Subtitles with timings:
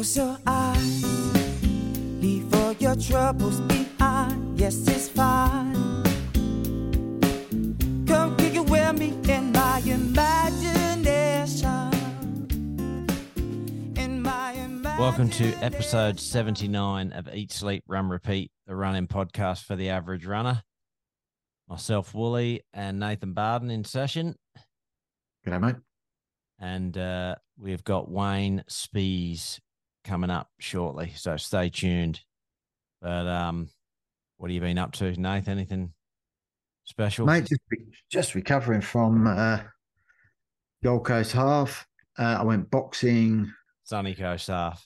[0.00, 1.04] Close your eyes,
[2.22, 4.58] leave all your troubles behind.
[4.58, 5.74] Yes, it's fine.
[8.06, 11.90] Come kick it with me in my imagination.
[13.94, 14.98] In my imagination.
[14.98, 20.24] Welcome to episode 79 of Eat, Sleep, Run, Repeat, the running podcast for the average
[20.24, 20.62] runner.
[21.68, 24.36] Myself, Wooly, and Nathan Barden in session.
[25.46, 25.76] G'day, mate.
[26.58, 29.60] And uh, we've got Wayne Spies
[30.04, 31.12] coming up shortly.
[31.16, 32.20] So stay tuned.
[33.00, 33.68] But um,
[34.36, 35.52] what have you been up to, Nathan?
[35.52, 35.92] Anything
[36.84, 37.26] special?
[37.26, 37.60] Mate, just,
[38.10, 39.60] just recovering from uh,
[40.82, 41.86] Gold Coast half.
[42.18, 43.52] Uh, I went boxing.
[43.84, 44.84] Sunny Coast half.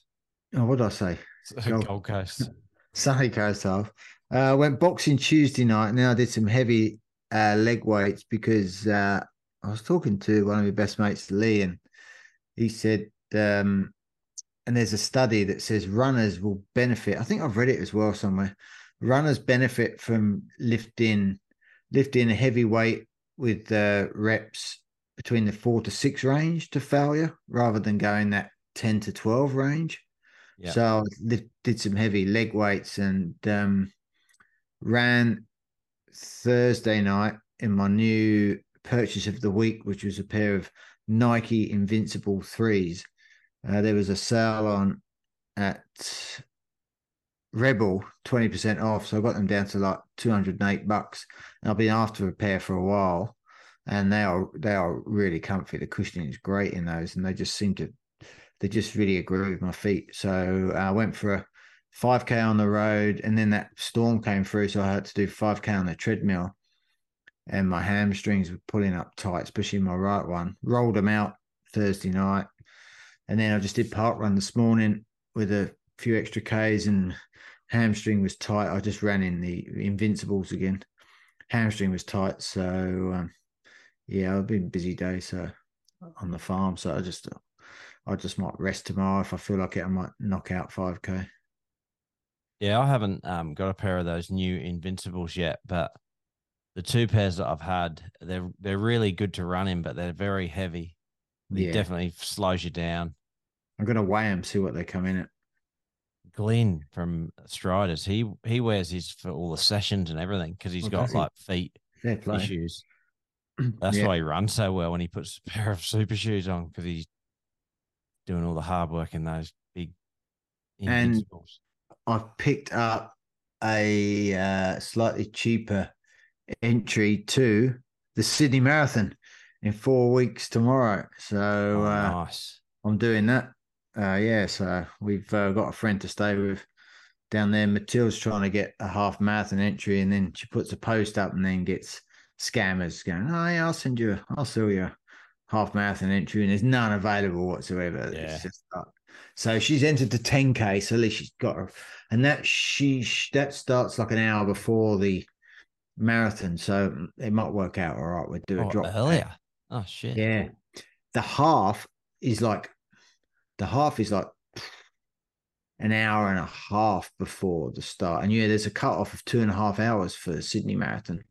[0.55, 1.19] Oh, what did I say?
[1.69, 2.51] Gold, Gold- Coast.
[2.95, 3.91] Sunny Coast half.
[4.33, 7.01] Uh, I went boxing Tuesday night, and then I did some heavy
[7.33, 9.21] uh, leg weights because uh,
[9.63, 11.79] I was talking to one of my best mates, Lee, and
[12.57, 13.93] he said, um,
[14.67, 17.19] and there's a study that says runners will benefit.
[17.19, 18.57] I think I've read it as well somewhere.
[19.01, 21.39] Runners benefit from lifting
[21.93, 24.81] lifting a heavy weight with uh, reps
[25.17, 29.55] between the four to six range to failure, rather than going that ten to twelve
[29.55, 30.01] range.
[30.59, 30.71] Yeah.
[30.71, 33.93] So I lift, did some heavy leg weights and um,
[34.81, 35.47] ran
[36.15, 40.71] Thursday night in my new purchase of the week, which was a pair of
[41.09, 43.05] Nike Invincible threes.
[43.67, 45.01] Uh, there was a sale on
[45.57, 45.85] at
[47.53, 50.89] Rebel, twenty percent off, so I got them down to like two hundred and eight
[50.89, 51.27] bucks.
[51.63, 53.37] And I've been after a pair for a while,
[53.87, 55.79] and they are they are really comfy.
[55.79, 57.93] The cushioning is great in those, and they just seem to
[58.61, 60.15] they just really agree with my feet.
[60.15, 61.47] So I went for a
[62.01, 65.27] 5k on the road, and then that storm came through, so I had to do
[65.27, 66.57] 5k on the treadmill,
[67.47, 70.57] and my hamstrings were pulling up tight, especially my right one.
[70.63, 71.35] Rolled them out
[71.73, 72.47] Thursday night,
[73.29, 75.05] and then I just did park run this morning
[75.35, 77.15] with a few extra k's, and
[77.69, 78.75] hamstring was tight.
[78.75, 80.83] I just ran in the Invincibles again.
[81.51, 82.63] Hamstring was tight, so
[83.15, 83.31] um,
[84.07, 85.49] yeah, I've been busy day, so
[86.21, 87.29] on the farm, so I just
[88.07, 89.85] I just might rest tomorrow if I feel like it.
[89.85, 91.27] I might knock out five k.
[92.61, 95.91] Yeah, I haven't um, got a pair of those new Invincibles yet, but
[96.75, 100.13] the two pairs that I've had, they're they're really good to run in, but they're
[100.13, 100.97] very heavy.
[101.51, 103.15] They Yeah, definitely slows you down.
[103.79, 105.29] I'm gonna weigh them, see what they come in at.
[106.33, 110.87] Glenn from Striders, he he wears his for all the sessions and everything because he's
[110.87, 112.83] Oh, got like feet issues.
[113.59, 114.07] That's Yeah.
[114.09, 116.85] why he runs so well when he puts a pair of super shoes on because
[116.85, 117.07] he's
[118.27, 119.93] doing all the hard work in those big
[120.81, 121.25] And-
[122.07, 123.15] I've picked up
[123.63, 125.91] a uh, slightly cheaper
[126.63, 127.77] entry to
[128.17, 129.17] the Sydney Marathon
[129.65, 131.07] in four weeks tomorrow.
[131.19, 132.61] So oh, uh, nice.
[132.85, 133.51] I'm doing that.
[133.99, 136.65] Uh, yeah, so we've uh, got a friend to stay with
[137.31, 137.67] down there.
[137.67, 141.33] Matilda's trying to get a half marathon entry, and then she puts a post up,
[141.33, 142.03] and then gets
[142.39, 144.97] scammers going, "Oh yeah, I'll send you, I'll sell you a
[145.47, 148.11] half marathon entry," and there's none available whatsoever.
[148.13, 148.35] Yeah.
[148.35, 148.65] It's just
[149.37, 151.71] so she's entered the 10k, so at least she's got her,
[152.11, 155.25] and that she that starts like an hour before the
[155.97, 158.29] marathon, so it might work out all right.
[158.29, 159.31] We'll do a Oh, drop earlier.
[159.75, 160.17] Oh shit.
[160.17, 160.49] yeah.
[161.15, 161.87] The half
[162.21, 162.71] is like
[163.59, 164.27] the half is like
[165.81, 168.23] an hour and a half before the start.
[168.23, 171.23] And yeah, there's a cut off of two and a half hours for Sydney Marathon.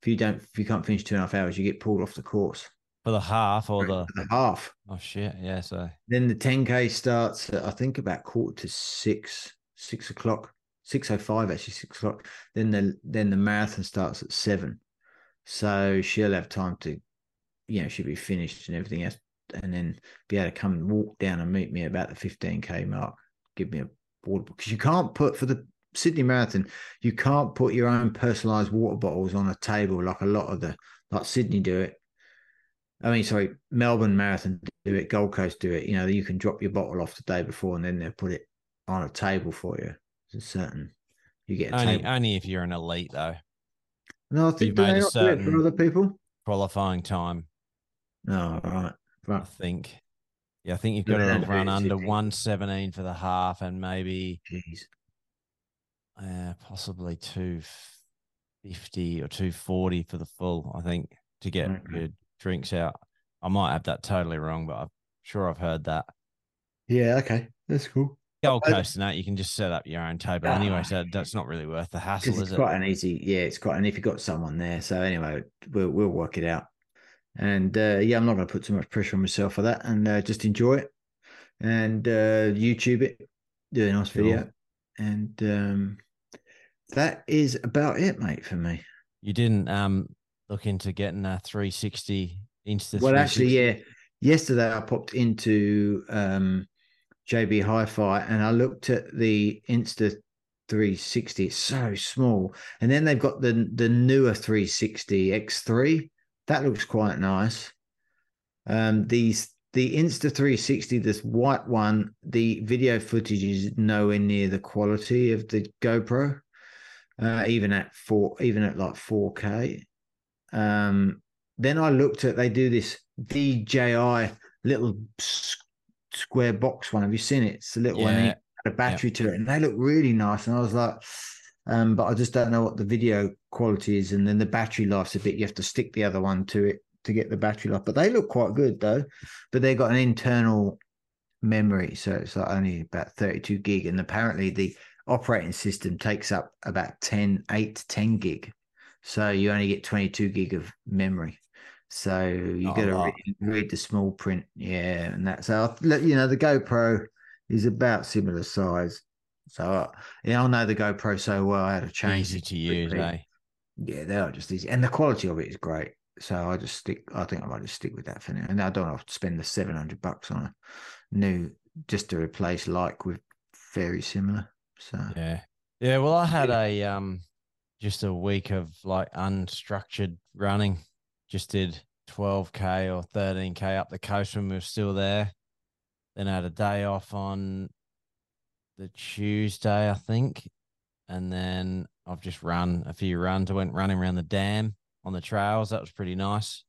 [0.00, 2.00] If you don't if you can't finish two and a half hours, you get pulled
[2.00, 2.68] off the course.
[3.04, 4.74] For the half or the the half.
[4.88, 5.34] oh shit.
[5.40, 5.60] Yeah.
[5.60, 11.10] So Then the 10K starts at I think about quarter to six, six o'clock, six
[11.10, 12.26] oh five actually, six o'clock.
[12.54, 14.80] Then the then the marathon starts at seven.
[15.44, 17.00] So she'll have time to,
[17.70, 19.16] you know, she'll be finished and everything else,
[19.54, 19.98] and then
[20.28, 23.14] be able to come and walk down and meet me about the 15K mark.
[23.56, 23.88] Give me a
[24.24, 26.68] water because you can't put for the Sydney Marathon,
[27.00, 30.60] you can't put your own personalized water bottles on a table like a lot of
[30.60, 30.76] the
[31.10, 31.94] like Sydney do it.
[33.02, 35.86] I mean, sorry, Melbourne Marathon do it, Gold Coast do it.
[35.86, 38.32] You know, you can drop your bottle off the day before and then they'll put
[38.32, 38.42] it
[38.86, 39.94] on a table for you.
[40.32, 40.92] It's a certain.
[41.46, 42.08] You get only table.
[42.08, 43.34] only if you're an elite though.
[44.30, 46.18] No, I you've made a it for other people.
[46.44, 47.46] Qualifying time,
[48.24, 48.92] No, right.
[49.28, 49.96] I think.
[50.64, 52.06] Yeah, I think you've got to run under Sydney.
[52.06, 54.80] one seventeen for the half and maybe Jeez.
[56.22, 57.62] uh, possibly two
[58.62, 60.74] fifty or two forty for the full.
[60.76, 61.98] I think to get Okay.
[61.98, 62.08] your
[62.38, 62.94] drinks out.
[63.42, 64.88] I might have that totally wrong, but I'm
[65.22, 66.04] sure I've heard that.
[66.88, 67.48] Yeah, okay.
[67.68, 68.18] That's cool.
[68.42, 71.04] Gold Coast and that you can just set up your own table anyway, Ah, so
[71.12, 72.54] that's not really worth the hassle, it's is it?
[72.54, 74.80] It's quite an easy, yeah, it's quite, and if you've got someone there.
[74.80, 76.64] So anyway, we'll, we'll work it out.
[77.36, 79.84] And uh, yeah, I'm not going to put too much pressure on myself for that
[79.84, 80.92] and uh, just enjoy it
[81.60, 83.28] and uh, YouTube it
[83.72, 84.24] do a nice Cool.
[84.24, 84.50] video,
[84.98, 85.98] and um,
[86.90, 88.82] that is about it, mate, for me.
[89.22, 90.08] You didn't um
[90.48, 93.00] look into getting a 360 Insta.
[93.00, 93.76] Well, actually, yeah.
[94.22, 96.66] Yesterday, I popped into um,
[97.30, 100.14] JB Hi-Fi and I looked at the Insta
[100.68, 101.46] 360.
[101.46, 106.10] It's so small, and then they've got the the newer 360 X3.
[106.46, 107.72] That looks quite nice.
[108.66, 114.58] Um, these the Insta 360, this white one, the video footage is nowhere near the
[114.58, 116.40] quality of the GoPro,
[117.22, 119.84] uh, even at four, even at like 4K.
[120.52, 121.22] Um,
[121.56, 124.30] then I looked at they do this DJI
[124.64, 124.98] little
[126.12, 127.02] square box one.
[127.02, 127.56] Have you seen it?
[127.56, 128.14] It's a little one.
[128.14, 128.30] Yeah.
[128.30, 130.46] it had a battery to it, and they look really nice.
[130.46, 130.96] And I was like,
[131.66, 134.86] um, but I just don't know what the video quality is, and then the battery
[134.86, 135.36] life's a bit.
[135.36, 137.84] You have to stick the other one to it to get the battery life.
[137.84, 139.04] But they look quite good though.
[139.52, 140.78] But they've got an internal
[141.42, 144.76] memory, so it's like only about 32 gig, and apparently the
[145.06, 148.52] operating system takes up about 10, 8 to 10 gig.
[149.02, 151.38] So you only get 22 gig of memory.
[151.88, 156.28] So you got to read, read the small print, yeah, and that's how you know
[156.28, 157.06] the GoPro
[157.48, 159.02] is about similar size.
[159.50, 159.90] So uh,
[160.24, 161.64] yeah, I know the GoPro so well.
[161.64, 163.18] I had to change easy to use, eh?
[163.76, 165.92] Yeah, they are just easy, and the quality of it is great.
[166.18, 167.02] So I just stick.
[167.14, 169.12] I think I might just stick with that for now, and I don't have to
[169.12, 170.54] spend the seven hundred bucks on a
[171.10, 171.50] new
[171.88, 173.20] just to replace like with
[173.74, 174.48] very similar.
[174.78, 175.40] So Yeah.
[175.80, 175.98] Yeah.
[175.98, 177.20] Well, I had a um
[177.80, 180.78] just a week of like unstructured running.
[181.28, 181.80] Just did
[182.10, 185.32] 12k or 13k up the coast when we were still there.
[186.16, 187.70] Then I had a day off on
[188.80, 190.48] the Tuesday, I think.
[191.08, 193.50] And then I've just run a few runs.
[193.50, 194.74] I went running around the dam
[195.04, 195.70] on the trails.
[195.70, 196.64] That was pretty nice.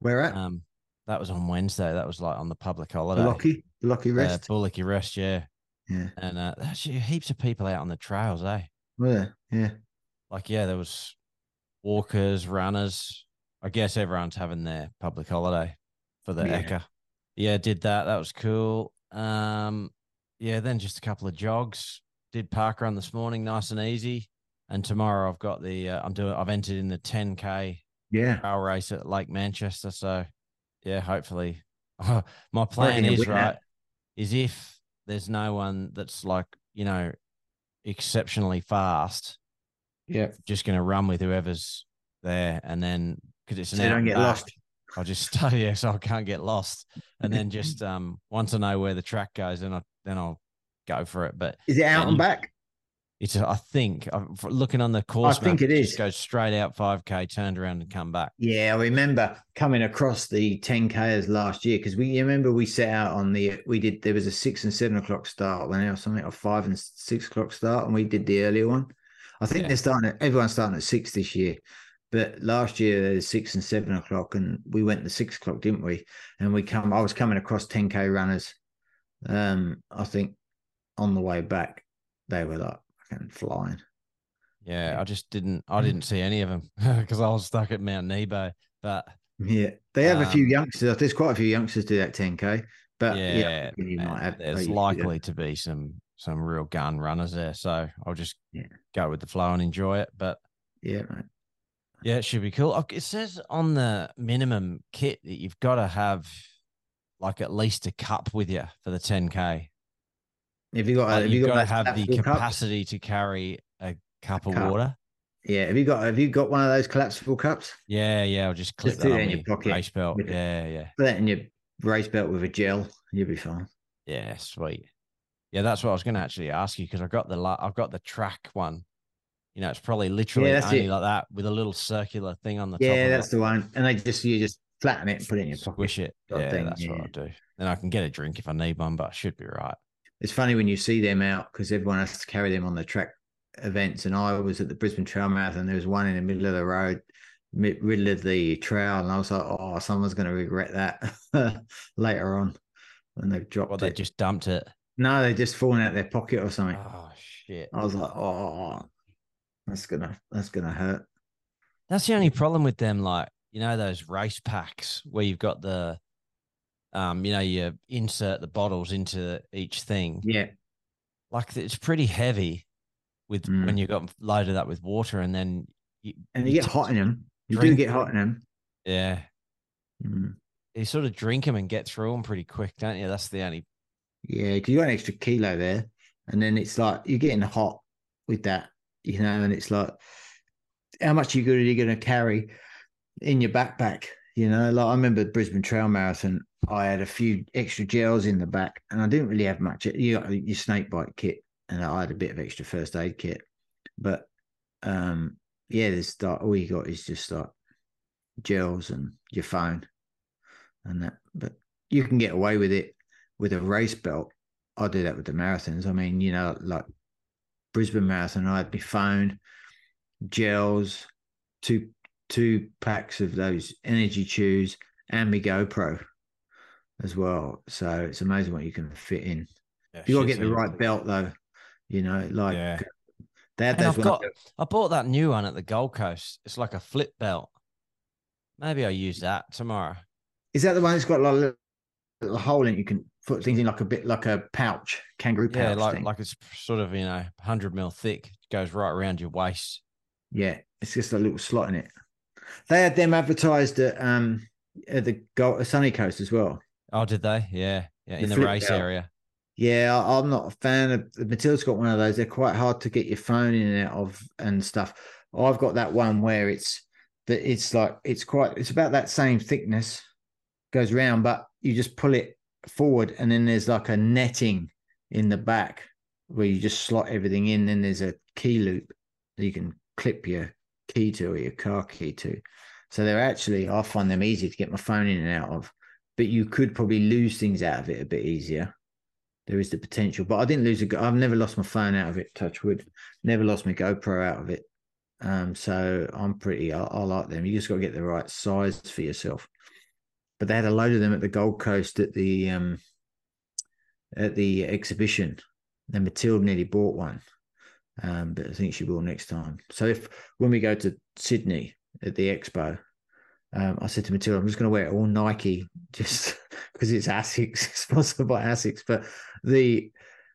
[0.00, 0.34] where at?
[0.36, 0.62] Um,
[1.06, 1.92] that was on Wednesday.
[1.92, 3.24] That was like on the public holiday.
[3.24, 4.48] Lucky, Lucky Uh, Rest.
[4.48, 5.44] Bullocky Rest, yeah.
[5.88, 8.62] yeah, And uh, actually heaps of people out on the trails, eh?
[8.98, 9.70] yeah, yeah.
[10.30, 11.14] like yeah, there was
[11.82, 13.26] walkers, runners.
[13.62, 15.76] I guess everyone's having their public holiday
[16.24, 16.62] for the Yeah.
[16.62, 16.82] Ekka.
[17.36, 18.04] Yeah, did that.
[18.04, 18.92] That was cool.
[19.12, 19.90] Um,
[20.42, 22.02] yeah, then just a couple of jogs.
[22.32, 24.28] Did park run this morning, nice and easy.
[24.68, 27.78] And tomorrow I've got the uh, I'm doing I've entered in the 10k
[28.10, 29.92] Yeah, trail race at Lake Manchester.
[29.92, 30.24] So
[30.82, 31.62] yeah, hopefully
[32.52, 33.56] my plan is right
[34.16, 37.12] is if there's no one that's like you know
[37.84, 39.38] exceptionally fast
[40.08, 40.28] yeah.
[40.44, 41.86] just going to run with whoever's
[42.24, 44.52] there, and then because it's an So don't get back, lost.
[44.96, 46.86] I'll just study yeah, so I can't get lost,
[47.20, 50.40] and then just um once I know where the track goes, then I then I'll
[50.86, 51.38] go for it.
[51.38, 52.52] But Is it out and and back?
[53.20, 55.38] it's I think uh, I'm looking on the course.
[55.38, 58.32] I think map, it just goes straight out 5k, turned around and come back.
[58.36, 62.88] Yeah, I remember coming across the 10Kers last year because we you remember we set
[62.88, 66.00] out on the we did there was a six and seven o'clock start when was
[66.00, 68.86] something a five and six o'clock start and we did the earlier one.
[69.40, 69.68] I think Yeah.
[69.68, 71.56] they're starting at everyone's starting at six this year.
[72.10, 75.60] But last year there was six and seven o'clock and we went to six o'clock,
[75.60, 76.04] didn't we?
[76.40, 78.52] And we come I was coming across 10K runners.
[79.26, 80.34] Um, I think
[80.98, 81.84] on the way back,
[82.28, 82.78] they were like
[83.10, 83.80] fucking flying.
[84.64, 84.96] Yeah.
[85.00, 85.64] I just didn't.
[85.68, 85.84] I Mm.
[85.84, 88.52] didn't see any of them because I was stuck at Mount Nebo.
[88.82, 89.06] But
[89.38, 90.96] Yeah, they have a few Um, youngsters.
[90.96, 92.64] There's quite a few youngsters do that 10k,
[92.98, 94.38] but yeah, yeah, you might have.
[94.38, 97.54] there's likely to be some some real gun runners there.
[97.54, 98.66] So I'll just Yeah.
[98.94, 100.10] go with the flow and enjoy it.
[100.16, 100.38] But
[100.82, 101.24] Yeah, mate.
[102.04, 102.84] Yeah, it should be cool.
[102.90, 106.28] It says on the minimum kit that you've got to have
[107.22, 109.68] like at least a cup with you for the 10k.
[110.74, 111.08] Have you got?
[111.08, 114.54] Like, have you've you got got to have the capacity to carry a cup of
[114.54, 114.70] cup.
[114.70, 114.96] water.
[115.44, 116.02] Yeah, have you got?
[116.02, 117.72] Have you got one of those collapsible cups?
[117.86, 118.46] Yeah, yeah.
[118.46, 120.16] I'll just clip Just that in your pocket race belt.
[120.16, 120.28] with.
[120.28, 121.38] Yeah, yeah, Put that in your
[121.82, 122.88] race belt with a gel.
[123.12, 123.66] You'll be fine.
[124.06, 124.36] yeah.
[124.36, 124.86] Sweet.
[125.50, 127.74] Yeah, that's what I was going to actually ask you because I've got the I've
[127.74, 128.84] got the track one.
[129.54, 130.88] You know, it's probably literally that's only it.
[130.88, 132.86] like that with a little circular thing on the top.
[132.86, 133.70] Yeah, that's the one.
[133.74, 135.74] And they just you just flatten it and put it in your pocket.
[135.74, 136.14] Squish it.
[136.28, 137.00] Yeah, thing, that's what.
[137.00, 137.30] I'll do.
[137.56, 139.74] Then I can get a drink if I need one, but I should be right.
[140.20, 142.84] It's funny when you see them out because everyone has to carry them on the
[142.84, 143.10] track
[143.62, 144.06] events.
[144.06, 145.66] And I was at the Brisbane Trail Marathon.
[145.66, 147.00] There was one in the middle of the road,
[147.52, 151.12] mi- middle of the trail, and I was like, "Oh, someone's going to regret that
[151.96, 152.54] later on
[153.14, 154.66] when they've dropped Well, they it." just dumped it.
[154.98, 156.76] No, they just fallen out their pocket or something.
[156.76, 157.68] Oh shit.
[157.72, 158.82] I was like, "Oh,
[159.66, 161.04] that's gonna that's gonna hurt."
[161.88, 165.60] That's the only problem with them, like, you know, those race packs where you've got
[165.62, 165.98] the
[166.94, 170.20] um, you know, you insert the bottles into each thing.
[170.24, 170.48] Yeah,
[171.30, 172.66] Like it's pretty heavy
[173.30, 173.64] with Mm.
[173.64, 175.66] when you got loaded up with water and then
[176.02, 177.24] you, and you get hot in them.
[177.48, 178.42] You do get hot in them.
[178.84, 179.20] yeah.
[180.04, 180.34] Mm.
[180.74, 183.06] You sort of drink them and get through them pretty quick, don't you?
[183.08, 183.64] That's the only
[184.28, 185.86] Yeah, because you got an extra kilo there.
[186.28, 187.80] and then it's like you're getting hot
[188.28, 188.68] with that,
[189.04, 189.90] you know, and it's like
[191.00, 192.48] how much are you really going to carry
[193.22, 194.70] in your backpack, you know.
[194.70, 198.80] Like I remember Brisbane Trail Marathon, I had a few extra gels in the back,
[198.90, 199.86] and I didn't really have much.
[199.86, 201.38] You got your snake bite kit,
[201.68, 203.42] and I had a bit of extra first aid kit,
[203.98, 204.24] but
[204.82, 205.36] um,
[205.68, 207.48] yeah, there's like all you got is just like
[208.42, 209.86] gels and your phone,
[210.84, 211.14] and that.
[211.34, 211.54] But
[211.90, 212.94] you can get away with it
[213.38, 214.32] with a race belt.
[214.76, 215.86] I do that with the marathons.
[215.86, 216.84] I mean, you know, like
[217.74, 219.38] Brisbane Marathon, I had my phone,
[220.28, 221.06] gels,
[221.60, 221.90] two
[222.32, 224.76] two packs of those energy chews,
[225.10, 226.02] and my GoPro
[227.02, 227.62] as well.
[227.68, 229.46] So it's amazing what you can fit in.
[229.94, 230.52] Yeah, You got to get the easy.
[230.52, 231.30] right belt though.
[231.88, 232.78] You know, like Yeah.
[232.80, 232.84] Uh,
[233.58, 233.98] they had And those.
[233.98, 234.24] I've ones got,
[234.58, 236.40] I bought that new one at the Gold Coast.
[236.46, 237.50] It's like a flip belt.
[238.58, 239.96] Maybe I'll use that tomorrow.
[240.54, 241.54] Is that the one that's got like a little,
[242.22, 242.78] little hole in it?
[242.78, 245.94] You can put things in like a bit like a pouch, kangaroo pouch Yeah, like
[245.96, 246.04] thing.
[246.04, 248.30] like it's sort of you know hundred mil thick.
[248.50, 249.82] Goes right around your waist.
[250.30, 251.88] yeah, it's just a little slot in it.
[252.68, 254.46] They had them advertised at um
[254.88, 256.60] at the Gold, Sunny Coast as well.
[256.92, 257.46] Oh, did they?
[257.50, 258.18] Yeah, yeah.
[258.18, 259.10] In the flip race area.
[259.56, 262.16] Yeah, I'm not a fan of Matilda's got one of those.
[262.16, 264.94] They're quite hard to get your phone in and out of and stuff.
[265.36, 266.82] I've got that one where it's
[267.26, 270.02] that it's like it's quite it's about that same thickness,
[270.72, 272.36] goes round, but you just pull it
[272.68, 274.70] forward and then there's like a netting
[275.10, 275.82] in the back
[276.28, 277.66] where you just slot everything in.
[277.66, 278.90] Then there's a key loop
[279.36, 280.54] that you can clip your
[280.88, 282.40] key to or your car key to.
[282.90, 285.72] So they're actually I find them easy to get my phone in and out of.
[286.16, 288.74] But you could probably lose things out of it a bit easier
[289.46, 290.24] there is the potential.
[290.24, 291.02] But I didn't lose a.
[291.02, 292.34] I've never lost my phone out of it.
[292.34, 292.86] Touch wood.
[293.24, 294.62] Never lost my GoPro out of it.
[295.20, 296.72] Um, so I'm pretty.
[296.72, 297.44] I, I like them.
[297.44, 299.48] You just got to get the right size for yourself.
[300.38, 302.78] But they had a load of them at the Gold Coast at the um
[304.16, 305.38] at the exhibition.
[305.92, 307.20] And Matilda nearly bought one,
[308.02, 309.58] um, but I think she will next time.
[309.70, 312.78] So if when we go to Sydney at the expo,
[313.54, 316.36] um, I said to Matilda, I'm just going to wear all Nike, just
[316.72, 318.80] because it's Asics, it's sponsored by Asics.
[318.86, 319.04] But
[319.44, 319.90] the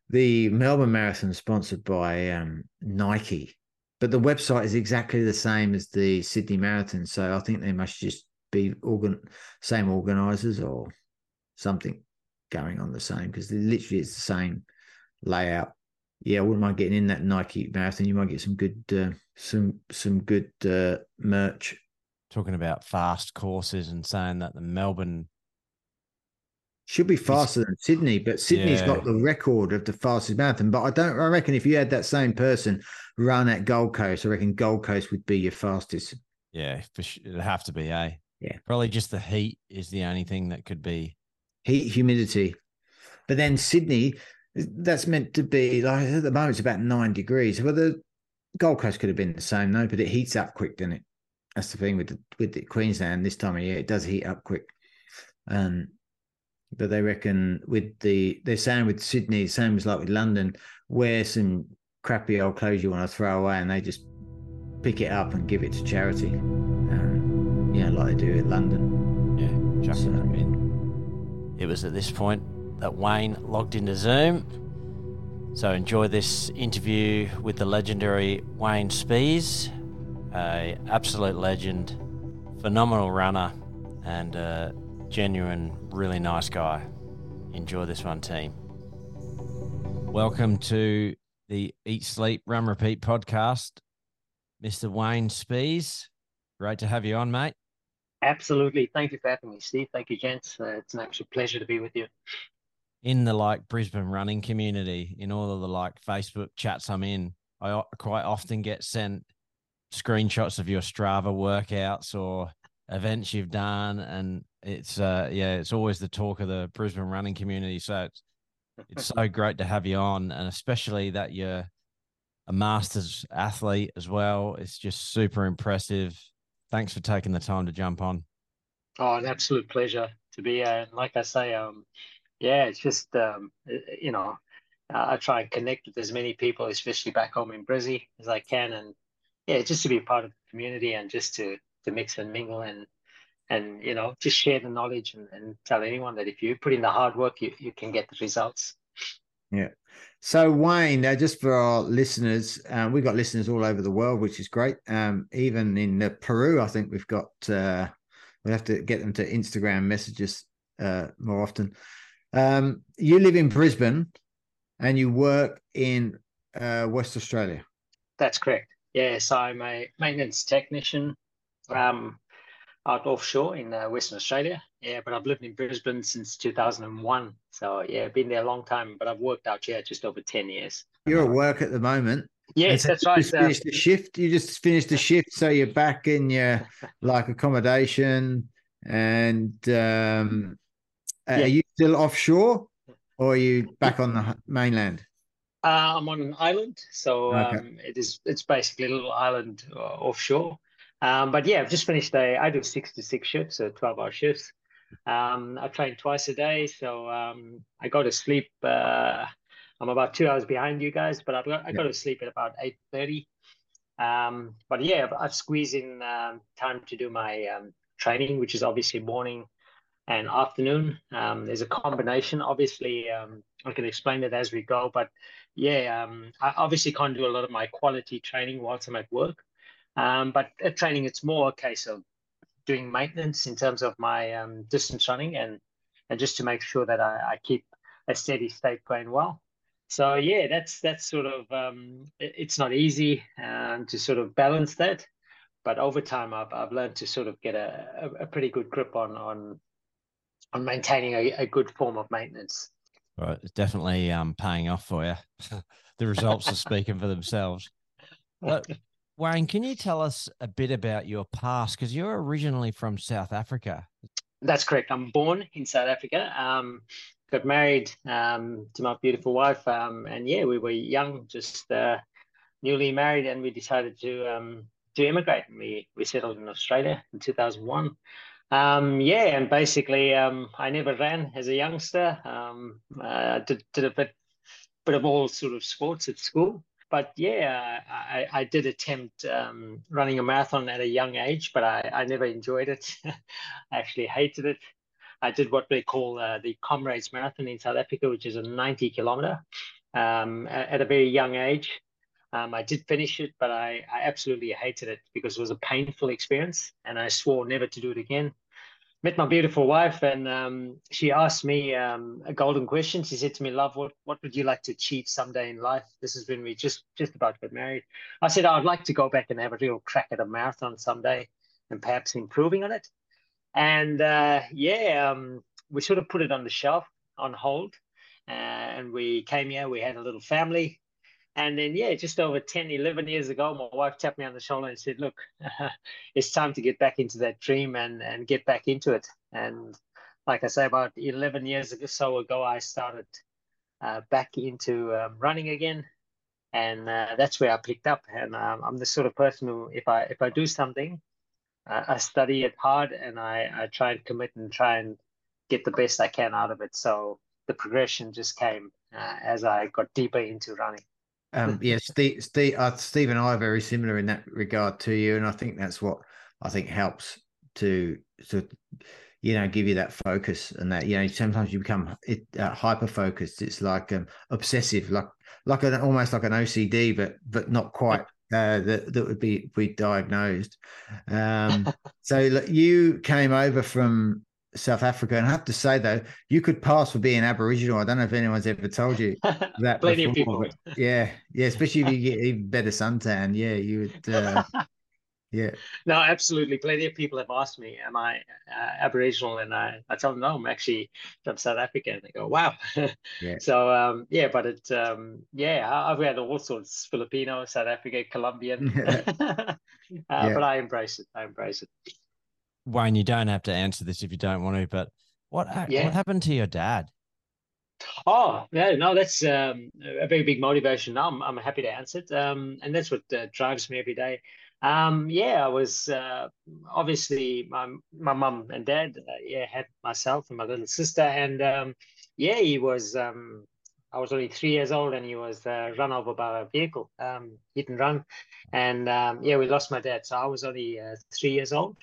[0.09, 3.57] the Melbourne Marathon is sponsored by um, Nike,
[3.99, 7.05] but the website is exactly the same as the Sydney Marathon.
[7.05, 9.19] So I think they must just be organ
[9.61, 10.87] same organisers or
[11.55, 12.01] something
[12.49, 14.63] going on the same because literally it's the same
[15.23, 15.71] layout.
[16.21, 18.07] Yeah, I wouldn't mind getting in that Nike marathon.
[18.07, 21.75] You might get some good uh, some some good uh, merch.
[22.31, 25.27] Talking about fast courses and saying that the Melbourne.
[26.89, 28.85] Should be faster than Sydney, but Sydney's Yeah.
[28.87, 30.71] got the record of the fastest marathon.
[30.71, 31.19] But I don't.
[31.19, 32.81] I reckon if you had that same person
[33.17, 36.15] run at Gold Coast, I reckon Gold Coast would be your fastest.
[36.53, 38.11] Yeah, for sure, it'd have to be, eh?
[38.39, 38.57] Yeah.
[38.65, 41.17] Probably just the heat is the only thing that could be.
[41.65, 42.55] heat humidity.
[43.27, 44.13] But then Sydney,
[44.57, 47.61] that's meant to be like at the moment it's about nine degrees.
[47.61, 48.01] Well, the
[48.57, 51.03] Gold Coast could have been the same, no, but it heats up quick, doesn't it?
[51.55, 54.25] That's the thing with the, with the Queensland this time of year, it does heat
[54.25, 54.69] up quick.
[55.49, 55.89] Um,
[56.75, 60.55] but they reckon with the they're saying with Sydney, same as like with London,
[60.89, 61.65] wear some
[62.03, 64.01] crappy old clothes you want to throw away, and they just
[64.81, 66.27] pick it up and give it to charity.
[66.29, 69.37] Um, yeah, like they do at London.
[69.37, 71.55] Yeah, chucking So- in.
[71.59, 72.43] It was at this point
[72.79, 74.45] that Wayne logged into Zoom.
[75.55, 79.69] So enjoy this interview with the legendary Wayne Spies,
[80.35, 81.97] a absolute legend,
[82.61, 83.51] phenomenal runner,
[84.05, 84.73] and a
[85.09, 86.85] genuine, really nice guy.
[87.53, 88.53] Enjoy this one, team.
[90.11, 91.15] Welcome to
[91.49, 93.71] the Eat, Sleep, Run, Repeat podcast,
[94.63, 94.89] Mr.
[94.89, 96.09] Wayne Spies.
[96.59, 97.53] Great to have you on, mate.
[98.21, 98.89] Absolutely.
[98.93, 99.87] Thank you for having me, Steve.
[99.93, 100.57] Thank you, gents.
[100.59, 102.05] Uh, it's an absolute pleasure to be with you.
[103.03, 107.33] In the like Brisbane running community, in all of the like Facebook chats I'm in,
[107.61, 109.23] I quite often get sent
[109.93, 112.51] screenshots of your Strava workouts or
[112.89, 117.35] events you've done, and it's uh yeah, it's always the talk of the Brisbane running
[117.35, 117.79] community.
[117.79, 118.21] So it's
[118.89, 121.69] it's so great to have you on, and especially that you're
[122.47, 124.55] a masters athlete as well.
[124.59, 126.19] It's just super impressive.
[126.71, 128.23] Thanks for taking the time to jump on.
[128.99, 130.85] Oh, an absolute pleasure to be here.
[130.87, 131.85] And like I say, um,
[132.39, 134.37] yeah, it's just um, uh, you know,
[134.93, 138.39] I try and connect with as many people, especially back home in Brizzy, as I
[138.39, 138.93] can, and
[139.47, 142.61] yeah, just to be part of the community and just to to mix and mingle
[142.61, 142.85] and
[143.49, 146.73] and you know, just share the knowledge and, and tell anyone that if you put
[146.73, 148.75] in the hard work, you, you can get the results.
[149.51, 149.69] Yeah.
[150.19, 154.19] So Wayne, uh, just for our listeners, uh, we've got listeners all over the world,
[154.19, 154.75] which is great.
[154.87, 157.29] Um, even in uh, Peru, I think we've got.
[157.47, 157.87] Uh,
[158.43, 160.45] we have to get them to Instagram messages
[160.79, 161.75] uh, more often.
[162.33, 164.07] Um, you live in Brisbane.
[164.79, 166.19] and you work in
[166.59, 167.63] uh, West Australia.
[168.19, 168.67] That's correct.
[168.93, 171.15] Yeah, so I'm a maintenance technician
[171.69, 172.19] um,
[172.87, 174.61] out offshore in uh, Western Australia.
[174.81, 177.33] Yeah, but I've lived in Brisbane since 2001.
[177.51, 180.49] So yeah, been there a long time, but I've worked out here just over 10
[180.49, 180.85] years.
[181.05, 182.27] You're at work at the moment.
[182.55, 183.17] Yes, so that's you right.
[183.17, 184.17] Just uh, finished the shift.
[184.17, 186.67] You just finished the shift, so you're back in your
[187.01, 188.47] like accommodation.
[188.85, 190.57] And um,
[191.27, 191.43] Yeah.
[191.43, 192.67] are you still offshore,
[193.17, 195.03] or are you back on the mainland?
[195.63, 197.57] Uh, I'm on an island, so Okay.
[197.57, 198.19] um, it is.
[198.25, 200.57] It's basically a little island uh, offshore.
[201.01, 202.37] Um, but yeah, I've just finished a.
[202.37, 204.51] I do six to six shifts, so twelve-hour shifts.
[205.05, 208.47] Um, I train twice a day, so um, I go to sleep.
[208.63, 209.25] Uh,
[209.81, 212.29] I'm about two hours behind you guys, but I've got, I go to sleep at
[212.29, 213.27] about eight thirty.
[213.99, 218.55] Um, but yeah, I've, I've squeezed in um, time to do my um, training, which
[218.55, 219.45] is obviously morning
[220.07, 220.99] and afternoon.
[221.11, 222.41] Um, there's a combination.
[222.41, 225.09] Obviously, um, I can explain it as we go, but
[225.55, 229.11] yeah, um, I obviously can't do a lot of my quality training whilst I'm at
[229.11, 229.37] work.
[229.95, 232.03] Um, but at training, it's more a case of
[232.65, 235.59] doing maintenance in terms of my um, distance running and
[236.09, 237.65] and just to make sure that I, I keep
[238.07, 239.41] a steady state going well.
[239.89, 244.75] So yeah, that's that's sort of um, it- it's not easy to sort of balance
[244.75, 245.05] that,
[245.65, 248.69] but over time I've I've learned to sort of get a, a, a pretty good
[248.69, 249.59] grip on on
[250.53, 252.71] on maintaining a, a good form of maintenance.
[253.17, 255.15] Right, it's definitely um, paying off for you.
[255.97, 257.69] the results are speaking for themselves.
[258.41, 258.67] But
[259.17, 261.75] Wayne, can you tell us a bit about your past?
[261.75, 263.87] Because you're originally from South Africa.
[264.43, 264.91] That's correct.
[264.91, 266.31] I'm born in South Africa.
[266.39, 266.81] Um,
[267.31, 271.97] got married um, to my beautiful wife, um, and yeah, we were young, just uh,
[272.61, 275.45] newly married, and we decided to um, to immigrate.
[275.49, 277.95] And we we settled in Australia in 2001.
[278.49, 282.17] Um, yeah, and basically, um, I never ran as a youngster.
[282.23, 284.13] Um, uh, did did a bit
[284.85, 286.63] bit of all sort of sports at school.
[286.89, 291.63] But yeah, I, I did attempt um, running a marathon at a young age, but
[291.65, 292.95] I, I never enjoyed it.
[293.05, 293.13] I
[293.73, 294.57] actually hated it.
[295.21, 298.41] I did what they call uh, the Comrades Marathon in South Africa, which is a
[298.41, 299.43] 90 kilometer
[299.93, 301.81] um, a- at a very young age.
[302.33, 305.55] Um, I did finish it, but I, I absolutely hated it because it was a
[305.55, 308.33] painful experience and I swore never to do it again.
[309.03, 313.03] Met my beautiful wife, and um, she asked me um, a golden question.
[313.03, 315.83] She said to me, "Love, what what would you like to achieve someday in life?"
[316.01, 317.83] This is when we just just about get married.
[318.23, 320.79] I said, "I'd like to go back and have a real crack at a marathon
[320.79, 321.29] someday,
[321.69, 322.87] and perhaps improving on it."
[323.53, 326.87] And uh, yeah, um, we sort of put it on the shelf,
[327.19, 327.75] on hold,
[328.27, 329.69] uh, and we came here.
[329.69, 330.79] We had a little family,
[331.37, 334.39] and then yeah, just over 10, 11 years ago, my wife tapped me on the
[334.39, 335.15] shoulder and said, "Look,
[336.15, 339.77] it's time to get back into that dream and and get back into it." And
[340.25, 343.05] like I say, about 11 years or so ago, I started
[343.81, 345.85] uh, back into um, running again,
[346.53, 348.01] and uh, that's where I picked up.
[348.11, 350.99] And um, I'm the sort of person who, if I if I do something,
[351.69, 354.97] uh, I study it hard and I I try and commit and try and
[355.49, 356.75] get the best I can out of it.
[356.75, 360.83] So the progression just came uh, as I got deeper into running.
[361.37, 364.93] Um, yeah, Steve, Steve, uh, Steve and I are very similar in that regard to
[364.93, 365.99] you, and I think that's what
[366.41, 367.19] I think helps
[367.55, 367.97] to
[368.29, 368.47] to
[369.21, 372.49] you know give you that focus and that you know sometimes you become it uh,
[372.53, 373.41] hyper focused.
[373.41, 375.07] It's like um, obsessive, like
[375.45, 378.01] like an almost like an OCD, but but not quite.
[378.33, 380.57] Uh, that that would be be diagnosed.
[381.07, 381.71] Um,
[382.01, 384.23] so like, you came over from
[384.57, 387.77] South Africa, and I have to say though, you could pass for being Aboriginal.
[387.79, 389.15] I don't know if anyone's ever told you
[389.59, 390.45] that Plenty of people.
[390.75, 393.35] yeah, yeah, especially if you get even better suntan.
[393.35, 394.13] Yeah, you would.
[394.13, 394.43] Uh,
[395.31, 395.51] yeah,
[395.85, 396.57] No, absolutely.
[396.57, 398.17] Plenty of people have asked me, "Am I
[398.51, 400.89] uh, Aboriginal?" And I, I tell them, "No, I'm actually
[401.23, 402.53] from South Africa." And they go, "Wow."
[403.21, 403.35] Yeah.
[403.39, 408.71] So, um, yeah, but it, um, yeah, I've had all sorts: Filipino, South Africa, Colombian.
[408.87, 411.07] uh, But I embrace it.
[411.15, 411.69] I embrace it.
[412.67, 414.89] Wayne, you don't have to answer this if you don't want to, but
[415.29, 415.85] what Yeah.
[415.85, 416.89] what happened to your dad?
[418.05, 420.95] Oh, yeah, no, that's um, a very big motivation.
[420.95, 422.11] Now I'm, I'm happy to answer it.
[422.11, 424.21] Um, and that's what uh, drives me every day.
[424.61, 426.29] Um, yeah, I was uh,
[426.71, 431.41] obviously my my mum and dad, uh, yeah, had myself and my little sister, and
[431.41, 431.75] um,
[432.17, 432.95] yeah, he was.
[432.95, 433.45] Um,
[433.93, 436.89] I was only three years old, and he was uh, run over by a vehicle,
[436.99, 438.03] um, hit and run,
[438.51, 440.05] and um, yeah, we lost my dad.
[440.05, 441.77] So I was only uh, three years old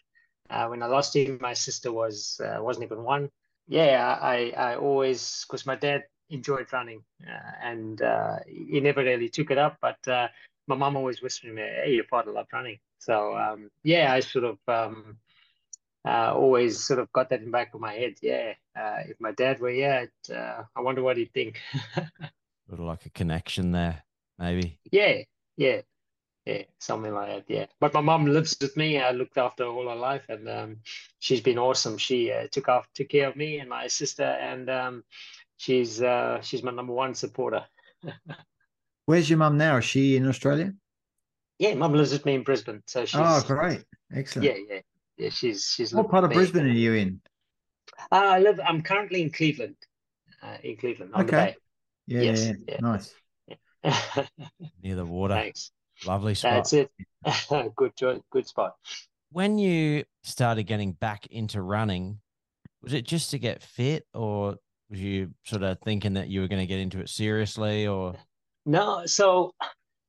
[0.50, 1.38] uh, when I lost him.
[1.40, 3.30] My sister was uh, wasn't even one
[3.66, 9.28] yeah, I I always because my dad enjoyed running uh, and uh, he never really
[9.28, 10.28] took it up, but uh,
[10.66, 14.20] my mum always whispered to me, "Hey, your father loved running." So um, yeah, I
[14.20, 15.18] sort of um,
[16.04, 18.14] uh, always sort of got that in the back of my head.
[18.20, 21.60] Yeah, uh, if my dad were here, it, uh, I wonder what he'd think.
[21.94, 24.02] sort of like a connection there,
[24.38, 24.78] maybe.
[24.90, 25.22] Yeah,
[25.56, 25.80] yeah,
[26.46, 27.44] yeah, something like that.
[27.54, 28.98] Yeah, but my mom lives with me.
[29.00, 30.76] I looked after her all her life, and um,
[31.18, 31.98] she's been awesome.
[31.98, 35.04] She uh, took off, took care of me and my sister, and um,
[35.56, 37.64] she's uh, she's my number one supporter.
[39.06, 39.78] Where's your mum now?
[39.78, 40.74] Is she in Australia?
[41.58, 43.84] Yeah, mum lives with me in Brisbane, so she's Oh, great.
[44.12, 44.48] Excellent.
[44.50, 44.80] yeah, yeah,
[45.16, 45.30] yeah.
[45.30, 46.42] She's she's What part of with me.
[46.42, 47.20] Brisbane are you in?
[48.10, 48.60] Uh, I live.
[48.66, 49.76] I'm currently in Cleveland.
[50.42, 51.56] Uh, in Cleveland on Okay.
[52.06, 52.52] Yeah, yeah, Yes, yeah.
[52.68, 52.80] yeah.
[52.80, 53.14] Nice.
[53.84, 54.28] the.
[54.82, 55.34] Near the water.
[55.34, 55.70] Thanks.
[56.06, 56.52] Lovely spot.
[56.52, 56.90] That's it.
[57.76, 57.92] good.
[58.30, 58.76] Good spot.
[59.30, 62.20] When you started getting back into running,
[62.82, 64.56] was it just to get fit or
[64.90, 68.14] was you sort of thinking that you were going to get into it seriously or
[68.66, 69.54] No, so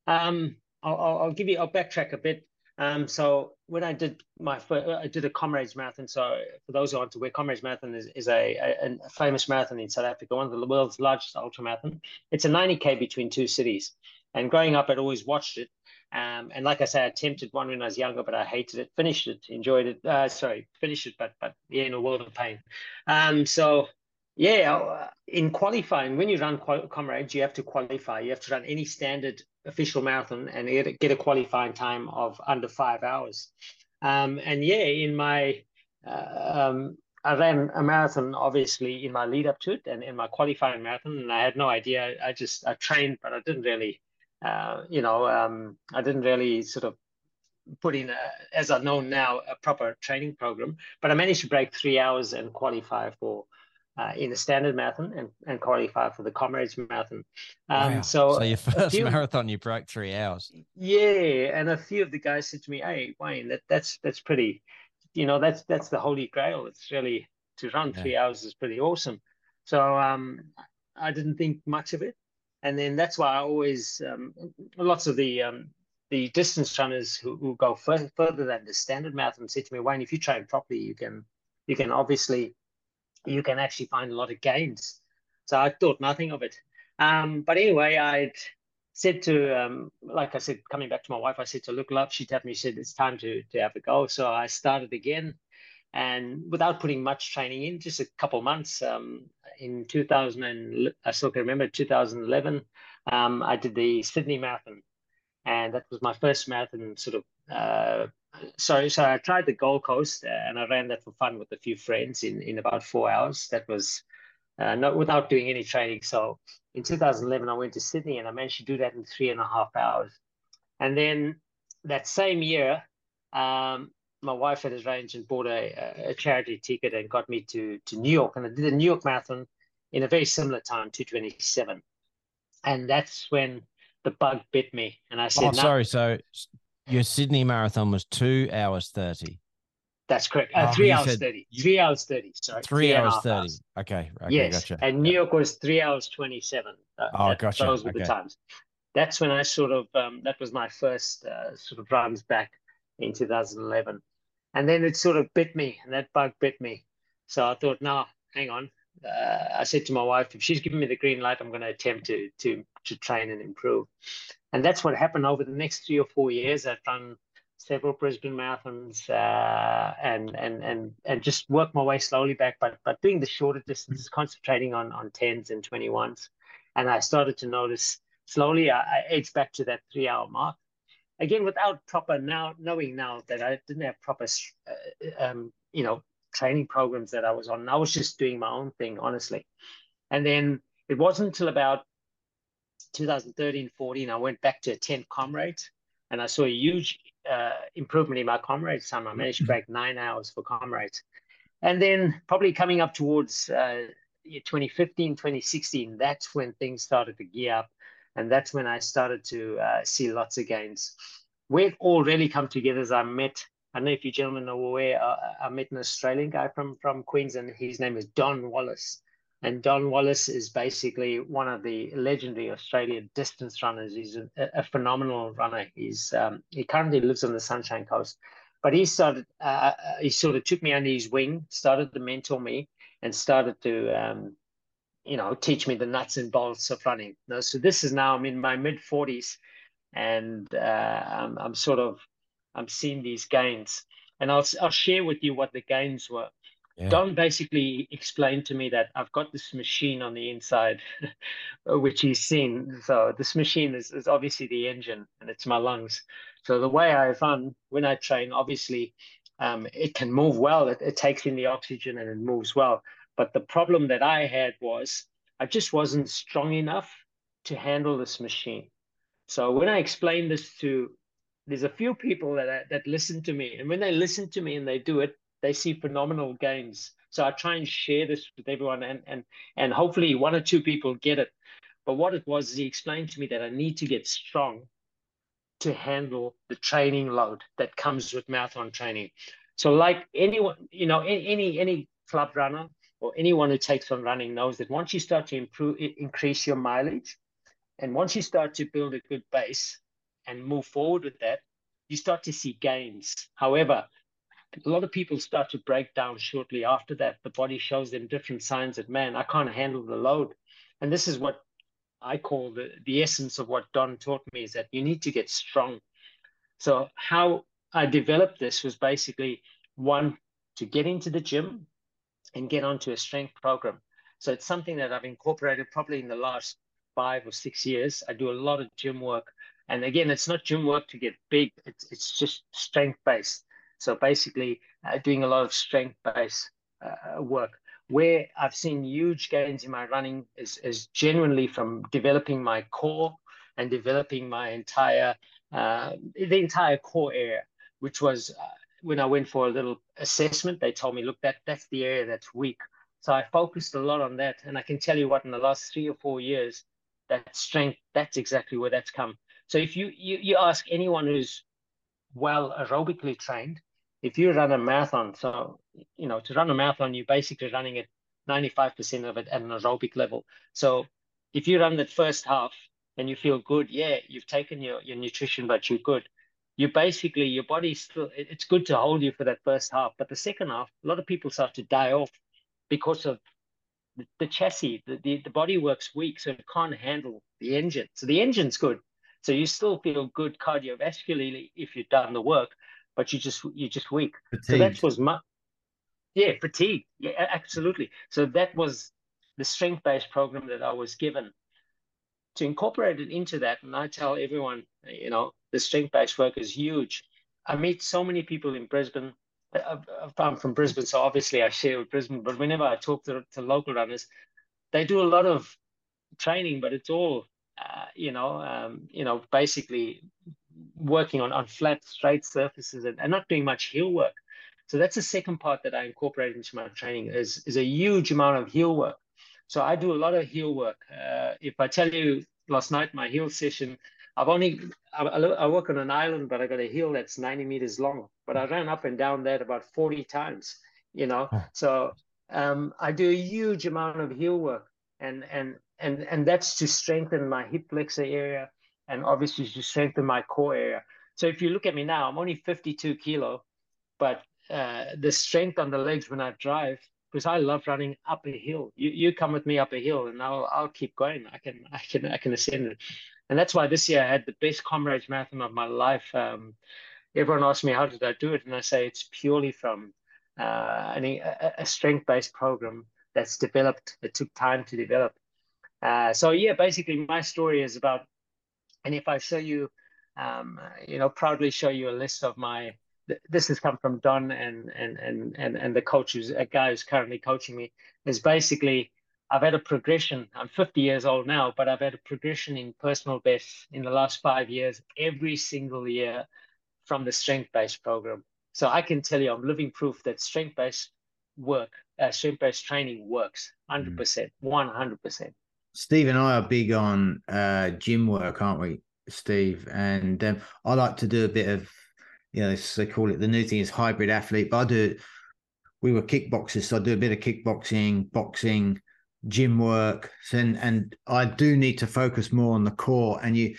[0.07, 1.57] um, I'll, I'll give you.
[1.57, 2.45] I'll backtrack a bit.
[2.77, 6.07] Um, so when I did my first, I did a Comrades Marathon.
[6.07, 9.79] So for those who aren't aware, Comrades Marathon is, is a, a, a famous marathon
[9.79, 12.01] in South Africa, one of the world's largest ultra marathon.
[12.31, 13.93] It's a 90k between two cities.
[14.35, 15.69] And growing up, I'd always watched it.
[16.11, 18.79] Um, and like I said, I attempted one when I was younger, but I hated
[18.79, 18.91] it.
[18.95, 20.05] Finished it, enjoyed it.
[20.05, 22.59] Uh, sorry, finished it, but but yeah, in a world of pain.
[23.07, 23.87] Um, so
[24.35, 28.19] yeah, uh, in qualifying, when you run comrades, you have to qualify.
[28.19, 32.09] You have to run any standard official marathon and get a, get a qualifying time
[32.09, 33.49] of under five hours.
[34.01, 35.63] Um, and yeah, in my
[36.05, 40.15] uh, um, I ran a marathon obviously in my lead up to it and in
[40.15, 42.15] my qualifying marathon, and I had no idea.
[42.23, 43.99] I just I trained, but I didn't really,
[44.45, 45.55] uh, you know, um,
[45.93, 46.93] I didn't really sort of
[47.81, 48.17] put in, a,
[48.53, 50.77] as I know now, a proper training program.
[51.01, 53.45] But I managed to break three hours and qualify for
[53.97, 57.23] uh, in the standard marathon and, and qualify for the comrades marathon.
[57.69, 58.01] Um, Wow.
[58.01, 62.19] So, your first few- marathon you broke three hours yeah, and a few of the
[62.19, 64.61] guys said to me, "Hey, Wayne, that that's that's pretty,
[65.13, 66.65] you know, that's that's the holy grail.
[66.67, 67.27] It's really
[67.59, 68.01] to run Yeah.
[68.01, 69.21] three hours is pretty awesome."
[69.63, 70.23] So um,
[71.07, 72.15] I didn't think much of it,
[72.65, 74.33] and then that's why I always um,
[74.75, 75.69] lots of the um,
[76.09, 79.79] the distance runners who, who go fur- further than the standard marathon said to me,
[79.79, 81.23] "Wayne, if you train properly, you can
[81.67, 82.55] you can obviously
[83.25, 84.99] you can actually find a lot of gains."
[85.45, 86.55] So I thought nothing of it.
[86.97, 88.33] Um, but anyway, I'd
[88.93, 91.91] said to, um, like I said, coming back to my wife, I said to look,
[91.91, 94.07] love, she tapped me, she said, it's time to, to have a go.
[94.07, 95.35] So I started again
[95.93, 101.11] and without putting much training in, just a couple months um, in 2000, and I
[101.11, 102.61] still can remember 2011,
[103.11, 104.81] um, I did the Sydney Marathon.
[105.45, 108.07] And that was my first marathon sort of, uh,
[108.57, 111.51] sorry, so I tried the Gold Coast uh, and I ran that for fun with
[111.51, 113.47] a few friends in, in about four hours.
[113.51, 114.01] That was
[114.57, 116.01] uh, not without doing any training.
[116.01, 116.39] So
[116.73, 119.39] in 2011, I went to Sydney and I managed to do that in three and
[119.39, 120.11] a half hours.
[120.79, 121.35] And then
[121.83, 122.81] that same year,
[123.33, 123.91] um,
[124.25, 127.95] my wife had arranged and bought a, a charity ticket and got me to, to
[127.97, 128.33] New York.
[128.35, 129.45] And I did a New York Marathon
[129.93, 131.81] in a very similar time, 227.
[132.65, 133.61] And that's when
[134.03, 134.97] the bug bit me.
[135.11, 136.17] And I said, oh "No, sorry so
[136.87, 139.39] your sydney marathon was two hours 30
[140.07, 140.51] that's correct.
[140.53, 141.47] Uh, Oh, three hours said 30.
[141.49, 142.31] you- Three hours 30.
[142.35, 142.61] Sorry.
[142.61, 146.07] three a hours half 30 okay okay yes, gotcha and New York was three hours
[146.09, 146.75] twenty-seven.
[146.99, 147.99] Uh, Oh, that- gotcha, Those were okay.
[147.99, 148.37] the times.
[148.93, 152.51] That's when I sort of um, that was my first uh, sort of runs back
[152.99, 153.99] in 2011,
[154.55, 156.85] and then it sort of bit me, and that bug bit me.
[157.27, 158.71] So I thought, no, hang on.
[159.05, 161.61] Uh, I said to my wife, if she's giving me the green light, I'm going
[161.61, 163.87] to attempt to to to train and improve.
[164.53, 166.65] And that's what happened over the next three or four years.
[166.65, 167.17] I've done
[167.57, 172.77] several Brisbane marathons uh, and and and and just work my way slowly back, but
[172.85, 176.29] but doing the shorter distances, concentrating on on tens and twenty ones,
[176.75, 180.55] and I started to notice slowly I, I edged back to that three hour mark.
[181.19, 186.03] Again, without proper now knowing now that I didn't have proper, uh, um, you know,
[186.33, 187.69] training programs that I was on.
[187.69, 189.45] I was just doing my own thing, honestly.
[190.11, 191.83] And then it wasn't until about
[192.93, 195.69] 2013, 14, I went back to attend comrades
[196.11, 196.99] and I saw a huge
[197.29, 199.07] uh, improvement in my comrades time.
[199.07, 201.01] I managed to break nine hours for comrades.
[201.61, 203.87] And then probably coming up towards uh,
[204.25, 207.69] 2015, 2016, that's when things started to gear up.
[208.15, 210.95] And that's when I started to uh, see lots of gains.
[211.49, 215.01] It all really come together is I met, I know if you gentlemen are aware,
[215.01, 217.51] uh, I met an Australian guy from, from Queensland.
[217.55, 219.01] His name is Don Wallace.
[219.41, 223.93] And Don Wallace is basically one of the legendary Australian distance runners.
[223.93, 225.67] He's a, a phenomenal runner.
[225.75, 228.17] He's um, he currently lives on the Sunshine Coast,
[228.63, 229.27] but he started.
[229.39, 232.67] Uh, he sort of took me under his wing, started to mentor me,
[233.03, 234.35] and started to, um,
[235.05, 237.15] you know, teach me the nuts and bolts of running.
[237.39, 239.37] So this is now I'm in my mid forties,
[239.93, 241.99] and uh, I'm, I'm sort of
[242.55, 243.83] I'm seeing these gains,
[244.19, 246.29] and I'll I'll share with you what the gains were.
[246.77, 246.89] yeah.
[246.89, 250.81] Don basically explained to me that I've got this machine on the inside,
[251.65, 252.81] which he's seen.
[252.83, 256.01] So this machine is, is obviously the engine and it's my lungs.
[256.43, 258.93] So the way I run when I train, obviously,
[259.39, 260.67] um, it can move well.
[260.67, 262.83] It, it takes in the oxygen and it moves well.
[263.17, 265.05] But the problem that I had was
[265.39, 266.93] I just wasn't strong enough
[267.45, 268.69] to handle this machine.
[269.27, 270.91] So when I explained this to,
[271.47, 274.55] there's a few people that that listen to me, and when they listen to me
[274.55, 276.91] and they do it, they see phenomenal gains.
[277.09, 279.23] So I try and share this with everyone, and and
[279.57, 281.31] and hopefully one or two people get it.
[281.85, 284.63] But what it was, is he explained to me that I need to get strong
[285.59, 289.11] to handle the training load that comes with marathon training.
[289.55, 292.67] So, like anyone, you know, any any club runner
[292.99, 296.55] or anyone who takes on running knows that once you start to improve, increase your
[296.55, 297.17] mileage,
[297.79, 299.79] and once you start to build a good base
[300.27, 301.39] and move forward with that,
[301.89, 303.13] you start to see gains.
[303.35, 303.85] However,
[304.65, 307.17] a lot of people start to break down shortly after that.
[307.23, 310.33] The body shows them different signs that, man, I can't handle the load.
[310.81, 311.41] And this is what
[312.01, 315.11] I call the, the essence of what Don taught me is that you need to
[315.11, 315.79] get strong.
[316.59, 319.41] So, how I developed this was basically
[319.75, 320.17] one,
[320.55, 321.67] to get into the gym
[322.35, 323.81] and get onto a strength program.
[324.19, 326.57] So, it's something that I've incorporated probably in the last
[326.95, 328.03] five or six years.
[328.07, 329.27] I do a lot of gym work.
[329.67, 333.43] And again, it's not gym work to get big, it's, it's just strength based.
[333.79, 336.49] So basically, uh, doing a lot of strength based
[336.81, 337.51] uh, work.
[337.89, 343.15] Where I've seen huge gains in my running is, is genuinely from developing my core
[343.57, 345.15] and developing my entire
[345.51, 347.43] uh, the entire core area,
[347.79, 348.43] which was uh,
[348.85, 350.59] when I went for a little assessment.
[350.59, 352.59] They told me, look, that that's the area that's weak.
[353.01, 355.37] So I focused a lot on that, and I can tell you what, in the
[355.37, 356.63] last three or four years,
[357.09, 359.17] that strength, that's exactly where that's come.
[359.47, 361.43] So if you you, you ask anyone who's
[362.13, 363.59] well aerobically trained,
[364.01, 365.59] if you run a marathon, so
[365.97, 367.87] you know to run a marathon, you're basically running at
[368.29, 370.25] 95% of it at an aerobic level.
[370.53, 370.85] So
[371.33, 372.53] if you run that first half
[372.97, 376.07] and you feel good, yeah, you've taken your, your nutrition, but you're good.
[376.57, 380.09] You basically your body still it's good to hold you for that first half, but
[380.09, 382.11] the second half, a lot of people start to die off
[382.69, 383.19] because of
[383.97, 387.87] the, the chassis, the, the, the body works weak, so it can't handle the engine.
[387.93, 388.79] So the engine's good.
[389.21, 392.51] So you still feel good cardiovascularly if you've done the work,
[392.95, 394.13] but you just you're just weak.
[394.29, 394.45] Fatigued.
[394.45, 395.19] So that was my
[396.13, 396.85] yeah fatigue.
[396.99, 397.89] Yeah, absolutely.
[398.11, 398.91] So that was
[399.37, 401.31] the strength based program that I was given
[402.35, 403.63] to incorporate it into that.
[403.63, 407.03] And I tell everyone, you know, the strength based work is huge.
[407.45, 409.13] I meet so many people in Brisbane.
[410.17, 412.21] I'm from Brisbane, so obviously I share with Brisbane.
[412.21, 414.07] But whenever I talk to, to local runners,
[414.73, 415.55] they do a lot of
[416.17, 417.25] training, but it's all,
[417.57, 420.01] uh, you know, um, you know, basically
[420.75, 424.13] working on, on flat, straight surfaces and, and not doing much heel work.
[424.67, 428.11] So that's the second part that I incorporate into my training is, is a huge
[428.11, 428.97] amount of heel work.
[429.47, 430.77] So I do a lot of heel work.
[430.91, 433.77] Uh, if I tell you last night, my heel session,
[434.17, 434.59] I've only,
[434.93, 438.07] I, I, work on an island, but I got a heel that's 90 meters long,
[438.25, 440.55] but I ran up and down that about 40 times,
[440.93, 441.29] you know?
[441.53, 441.93] So
[442.29, 444.67] um, I do a huge amount of heel work
[444.99, 448.49] and, and, and, and that's to strengthen my hip flexor area,
[448.87, 450.83] and obviously to strengthen my core area.
[451.15, 453.43] So if you look at me now, I'm only 52 kilo,
[453.99, 456.79] but uh, the strength on the legs when I drive,
[457.15, 458.73] because I love running up a hill.
[458.75, 461.25] You you come with me up a hill, and I'll I'll keep going.
[461.31, 462.77] I can I can I can ascend it,
[463.29, 466.13] and that's why this year I had the best comrades marathon of my life.
[466.13, 466.55] Um,
[467.15, 469.93] everyone asks me how did I do it, and I say it's purely from
[470.37, 473.97] uh, a, a strength based program that's developed.
[474.01, 475.13] It took time to develop.
[475.81, 478.01] Uh, so yeah, basically my story is about
[478.83, 479.69] and if I show you,
[480.15, 482.71] um, you know, proudly show you a list of my,
[483.29, 486.69] this has come from Don and and and and and the coach who's a guy
[486.69, 487.71] who's currently coaching me.
[488.05, 488.91] Is basically
[489.31, 490.27] I've had a progression.
[490.35, 493.89] I'm 50 years old now, but I've had a progression in personal best in the
[493.89, 496.25] last five years, every single year
[496.85, 498.23] from the strength based program.
[498.53, 500.91] So I can tell you, I'm living proof that strength based
[501.37, 504.29] work, uh, strength based training works 100%, mm.
[504.43, 505.33] 100%.
[505.73, 509.67] Steve and I are big on uh, gym work, aren't we, Steve?
[509.69, 511.69] And um, I like to do a bit of,
[512.35, 514.97] you know, they call it the new thing is hybrid athlete, but I do.
[515.81, 518.81] We were kickboxers, so I do a bit of kickboxing, boxing,
[519.29, 523.21] gym work, and and I do need to focus more on the core.
[523.23, 523.55] And you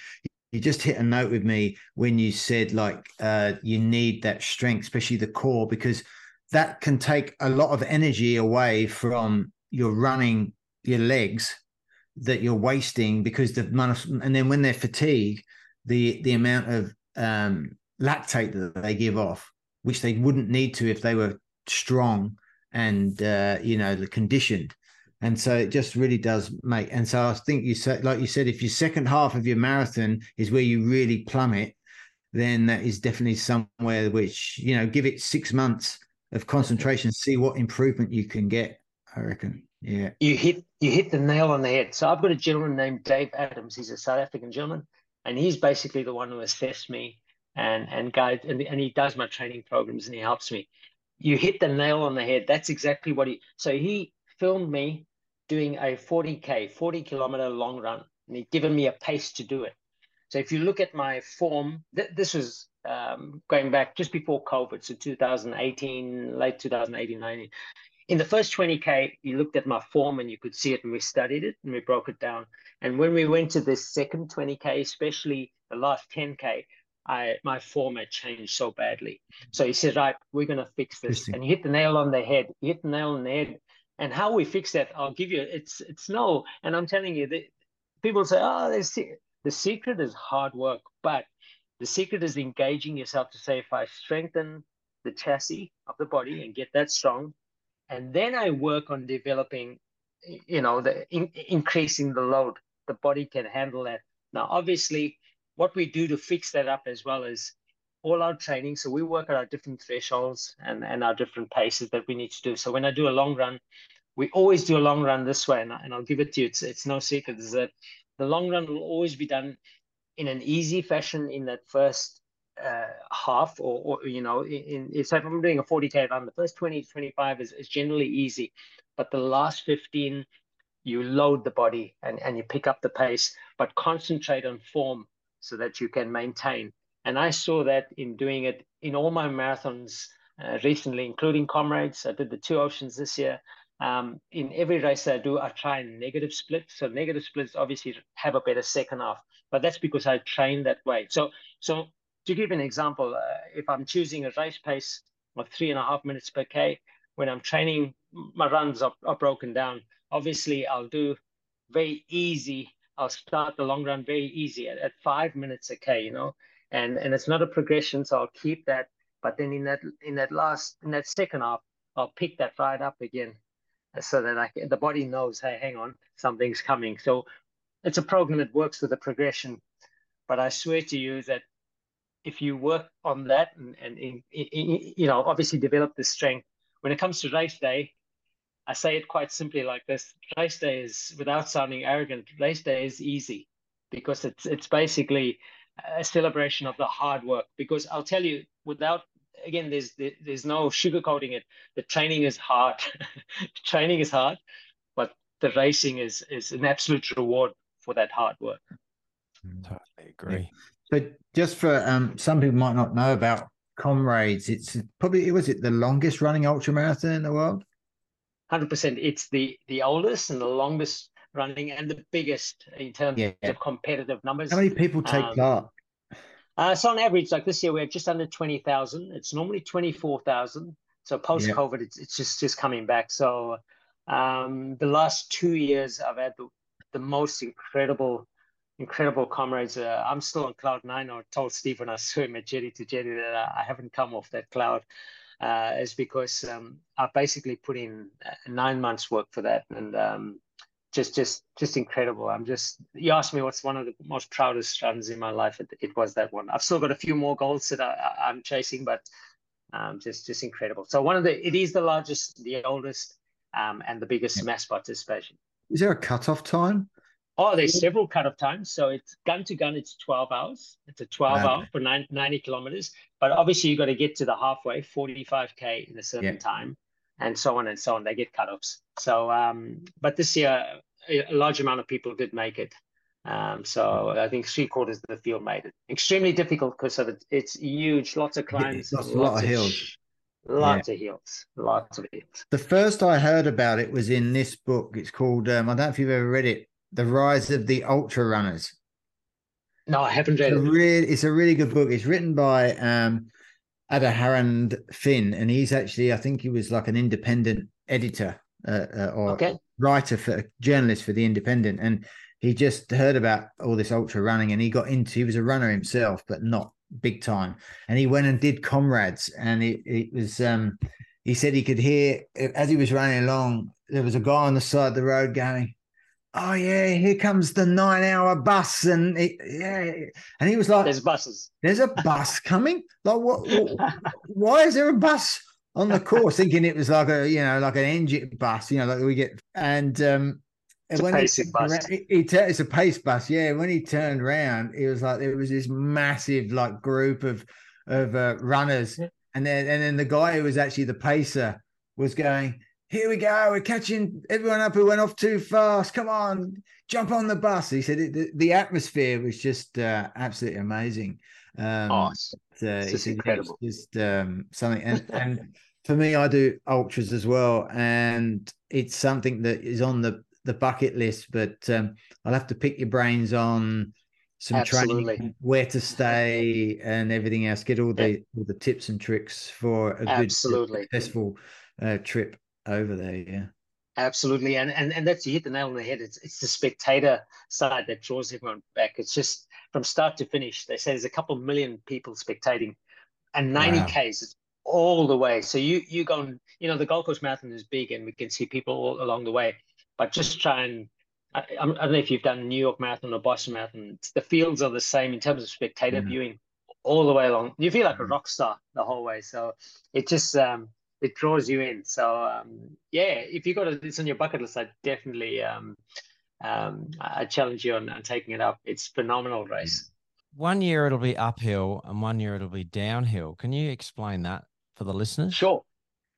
[0.53, 4.43] you just hit a note with me when you said like uh, you need that
[4.43, 6.05] strength, especially the core, because
[6.53, 10.53] that can take a lot of energy away from your running
[10.85, 11.55] your legs
[12.19, 13.62] that you're wasting because the
[14.23, 15.43] and then when they're fatigued,
[15.87, 19.50] the the amount of um, lactate that they give off,
[19.82, 22.37] which they wouldn't need to if they were strong,
[22.72, 24.74] and uh, you know the conditioned.
[25.22, 28.26] And so it just really does make and so i think you said like you
[28.26, 31.74] said if your second half of your marathon is where you really plummet
[32.35, 35.98] then that is definitely somewhere which you know give it six months
[36.32, 38.78] of concentration see what improvement you can get
[39.16, 39.62] i reckon.
[39.80, 40.11] Yeah.
[40.20, 41.94] You hit you hit the nail on the head.
[41.94, 43.74] So i've got a gentleman named dave adams.
[43.74, 44.87] He's a south african gentleman
[45.24, 47.18] and he's basically the one who assessed me
[47.57, 50.69] and and guide and, and he does my training programs and he helps me.
[51.19, 52.45] You hit the nail on the head.
[52.47, 55.07] That's exactly what he so he filmed me
[55.49, 59.64] doing a 40k 40 kilometer long run and he'd given me a pace to do
[59.64, 59.75] it.
[60.29, 64.45] So if you look at my form th- this was um, going back just before
[64.45, 67.51] covid so 2018 late 2018 19
[68.09, 70.92] in the first 20k you looked at my form and you could see it and
[70.92, 72.47] we studied it and we broke it down.
[72.83, 76.64] And when we went to this second 20k especially the last 10k
[77.09, 79.21] I my form had changed so badly.
[79.53, 81.29] So he said, right, we're gonna fix this.
[81.29, 82.47] And he hit the nail on the head.
[82.61, 83.59] He hit the nail on the head.
[83.99, 86.45] And how we fix that, I'll give you it's it's no.
[86.62, 87.45] And I'm telling you that
[88.03, 88.71] people say, oh,
[89.45, 91.25] the secret is hard work, but
[91.81, 94.64] the secret is engaging yourself to say, if I strengthen
[95.05, 97.35] the chassis of the body and get that strong,
[97.88, 99.79] and then I work on developing,
[100.47, 102.55] you know, the in, increasing the load,
[102.88, 104.01] the body can handle that.
[104.33, 105.19] Now, obviously,
[105.57, 107.53] what we do to fix that up as well is
[108.03, 108.77] all our training.
[108.77, 112.31] So we work at our different thresholds and, and our different paces that we need
[112.31, 112.57] to do.
[112.57, 113.59] So when I do a long run,
[114.14, 116.47] we always do a long run this way, and, and I'll give it to you.
[116.47, 117.71] It's it's no secret is that
[118.19, 119.59] the long run will always be done
[120.16, 122.23] in an easy fashion in that first
[122.64, 126.25] uh, half, or, or you know, in, in so if I'm doing a 40k run,
[126.25, 128.53] the first 20 to 25 is, is generally easy,
[128.97, 130.25] but the last 15
[130.85, 135.07] you load the body and, and you pick up the pace, but concentrate on form
[135.40, 136.72] so that you can maintain.
[137.05, 140.07] And I saw that in doing it in all my marathons
[140.42, 142.05] uh, recently, including Comrades.
[142.05, 143.40] I did the two oceans this year.
[143.81, 146.64] Um, in every race I do, I try negative split.
[146.68, 149.18] So negative splits obviously have a better second half,
[149.51, 151.07] but that's because I train that way.
[151.11, 151.87] So, so
[152.27, 155.03] to give an example, uh, if I'm choosing a race pace
[155.37, 156.81] of three and a half minutes per k,
[157.16, 157.94] when I'm training,
[158.35, 159.83] my runs are, are broken down.
[160.11, 161.16] Obviously, I'll do
[161.70, 166.02] very easy I'll start the long run very easy at, at five minutes a k,
[166.02, 166.35] you know,
[166.70, 168.88] and and it's not a progression, so I'll keep that.
[169.22, 171.61] But then in that in that last in that second half,
[171.96, 173.35] I'll pick that right up again,
[173.96, 176.98] uh, so that I the body knows, hey, hang on, something's coming.
[176.98, 177.26] So
[177.85, 179.61] it's a program that works with a progression.
[180.28, 181.42] But I swear to you that
[182.24, 186.44] if you work on that and, and in, in, you know obviously develop the strength
[186.80, 187.92] when it comes to race day
[188.66, 192.87] I say it quite simply like this: race day is, without sounding arrogant, race day
[192.87, 193.46] is easy
[193.90, 195.38] because it's it's basically
[195.96, 197.46] a celebration of the hard work.
[197.57, 199.02] Because I'll tell you, without
[199.46, 199.92] again, there's
[200.24, 201.44] there's no sugarcoating it.
[201.76, 202.76] The training is hard.
[203.64, 204.38] training is hard,
[204.96, 208.61] but the racing is is an absolute reward for that hard work.
[209.62, 210.50] Totally agree.
[210.90, 211.00] Yeah.
[211.00, 215.62] So just for um, some people might not know about comrades, it's probably was it
[215.62, 217.64] the longest running ultra marathon in the world?
[218.50, 218.98] Hundred percent.
[219.00, 223.32] It's the the oldest and the longest running and the biggest in terms yeah.
[223.42, 224.50] of competitive numbers.
[224.50, 225.68] How many people take um, part?
[226.56, 229.12] Uh, so on average, like this year, we're just under twenty thousand.
[229.12, 230.74] It's normally twenty four thousand.
[231.04, 231.85] So post COVID, yeah.
[231.85, 233.11] it's it's just just coming back.
[233.11, 233.59] So
[234.09, 236.48] um, the last two years, I've had the,
[236.92, 238.26] the most incredible
[238.78, 239.76] incredible comrades.
[239.76, 241.11] Uh, I'm still on cloud nine.
[241.11, 244.30] I told Steve when I swim at jetty to jetty that I haven't come off
[244.30, 244.82] that cloud
[245.40, 249.94] uh, is because um, I basically put in uh, nine months work for that, and
[249.94, 250.40] um,
[250.92, 252.29] just just just incredible.
[252.29, 255.61] I'm just you asked me what's one of the most proudest runs in my life.
[255.61, 256.49] It, it was that one.
[256.51, 259.03] I've still got a few more goals that I, am chasing, but
[259.72, 260.87] um, just just incredible.
[260.87, 263.16] So one of the it is the largest, the oldest,
[263.55, 265.37] um, and the biggest mass participation.
[265.70, 266.89] Is there a cutoff time?
[267.39, 268.72] Oh, there's several cut-off times.
[268.72, 270.78] So it's gun to gun, it's 12 hours.
[270.87, 271.47] It's a 12 okay.
[271.47, 272.93] hour for 90 kilometers.
[273.20, 276.39] But obviously, you've got to get to the halfway, 45K in a certain yeah.
[276.39, 276.76] time,
[277.20, 278.05] and so on and so on.
[278.05, 278.78] They get cutoffs.
[278.99, 280.64] So, um, but this year,
[281.09, 282.74] a large amount of people did make it.
[283.26, 285.74] Um, so I think three quarters of the field made it.
[285.91, 287.24] Extremely difficult because of it.
[287.30, 289.97] It's huge, lots of climbs, lots, a lot of hills.
[290.49, 290.95] Lots yeah.
[290.95, 292.47] of hills, lots of hills.
[292.53, 294.95] The first I heard about it was in this book.
[294.97, 297.84] It's called, um, I don't know if you've ever read it, the Rise of the
[297.84, 298.74] Ultra Runners.
[299.86, 300.68] No, I haven't read it's it.
[300.68, 301.90] Really, it's a really good book.
[301.90, 303.26] It's written by um,
[303.92, 309.12] Adharanand Finn, and he's actually, I think he was like an independent editor uh, uh,
[309.14, 309.57] or okay.
[309.78, 312.05] writer for journalist for the Independent, and
[312.40, 315.20] he just heard about all this ultra running, and he got into.
[315.20, 317.55] He was a runner himself, but not big time,
[317.88, 320.40] and he went and did comrades, and it, it was.
[320.40, 320.78] Um,
[321.24, 322.22] he said he could hear
[322.55, 323.70] as he was running along.
[323.88, 325.76] There was a guy on the side of the road going,
[326.37, 329.93] "Oh yeah, here comes the nine-hour bus," and it, yeah,
[330.41, 331.51] and he was like, There's buses.
[331.62, 332.82] "There's a bus coming?
[333.05, 333.49] Like what?
[333.49, 333.95] what
[334.28, 335.41] why is there a bus
[335.74, 338.78] on the course?" Thinking it was like a you know like an engine bus, you
[338.78, 340.01] know, like we get and.
[340.03, 340.41] um
[340.89, 341.72] It's a when he pacing bus.
[341.72, 343.51] around- he, he tur- it's a pace bus, yeah.
[343.53, 347.45] When he turned around, it was like there was this massive like group of
[347.89, 349.09] of uh, runners, Yeah.
[349.34, 351.61] and then and then the guy who was actually the pacer
[351.97, 355.95] was going, "Here we go, we're catching everyone up who went off too fast.
[355.95, 360.09] Come on, jump on the bus." He said it, the, the atmosphere was just uh,
[360.16, 361.18] absolutely amazing.
[361.59, 363.59] Um, Oh, it's- uh, It's just incredible.
[363.61, 368.97] It's just um, something, and, and for me, I do ultras as well, and it's
[368.97, 371.30] something that is on the the bucket list.
[371.32, 373.93] But um, I'll have to pick your brains on
[374.39, 375.16] some Absolutely.
[375.16, 377.64] training, where to stay, and everything else.
[377.64, 380.82] Get all the all the tips and tricks for a good, Absolutely.
[380.82, 381.37] successful
[381.82, 382.37] uh, trip
[382.69, 383.17] over there.
[383.17, 383.47] Yeah.
[383.99, 386.01] Absolutely, and and and that's you hit the nail on the head.
[386.03, 388.95] It's it's the spectator side that draws everyone back.
[388.99, 390.67] It's just from start to finish.
[390.67, 392.77] They say there's a couple million people spectating,
[393.33, 393.87] and 90 Wow.
[393.87, 395.41] k's all the way.
[395.41, 398.12] So you you go and you know the Gold Coast Marathon is big, and we
[398.12, 399.57] can see people all along the way.
[399.97, 400.89] But just try and
[401.35, 403.93] I, I'm- don't know if you've done New York Marathon or Boston Marathon.
[403.95, 406.09] It's, the fields are the same in terms of spectator Mhm.
[406.09, 406.39] viewing
[406.83, 407.55] all the way along.
[407.59, 408.11] You feel like a Mhm.
[408.11, 409.23] rock star the whole way.
[409.23, 409.55] So
[409.95, 410.69] it just um,
[411.01, 411.84] it draws you in.
[411.84, 414.57] So um, yeah, if you've got it, it's on your bucket list.
[414.57, 415.76] I definitely um,
[416.44, 418.59] um, I challenge you on, on taking it up.
[418.64, 419.90] It's phenomenal race.
[420.36, 423.34] One year it'll be uphill and one year it'll be downhill.
[423.36, 424.44] Can you explain that
[424.76, 425.34] for the listeners?
[425.34, 425.64] Sure,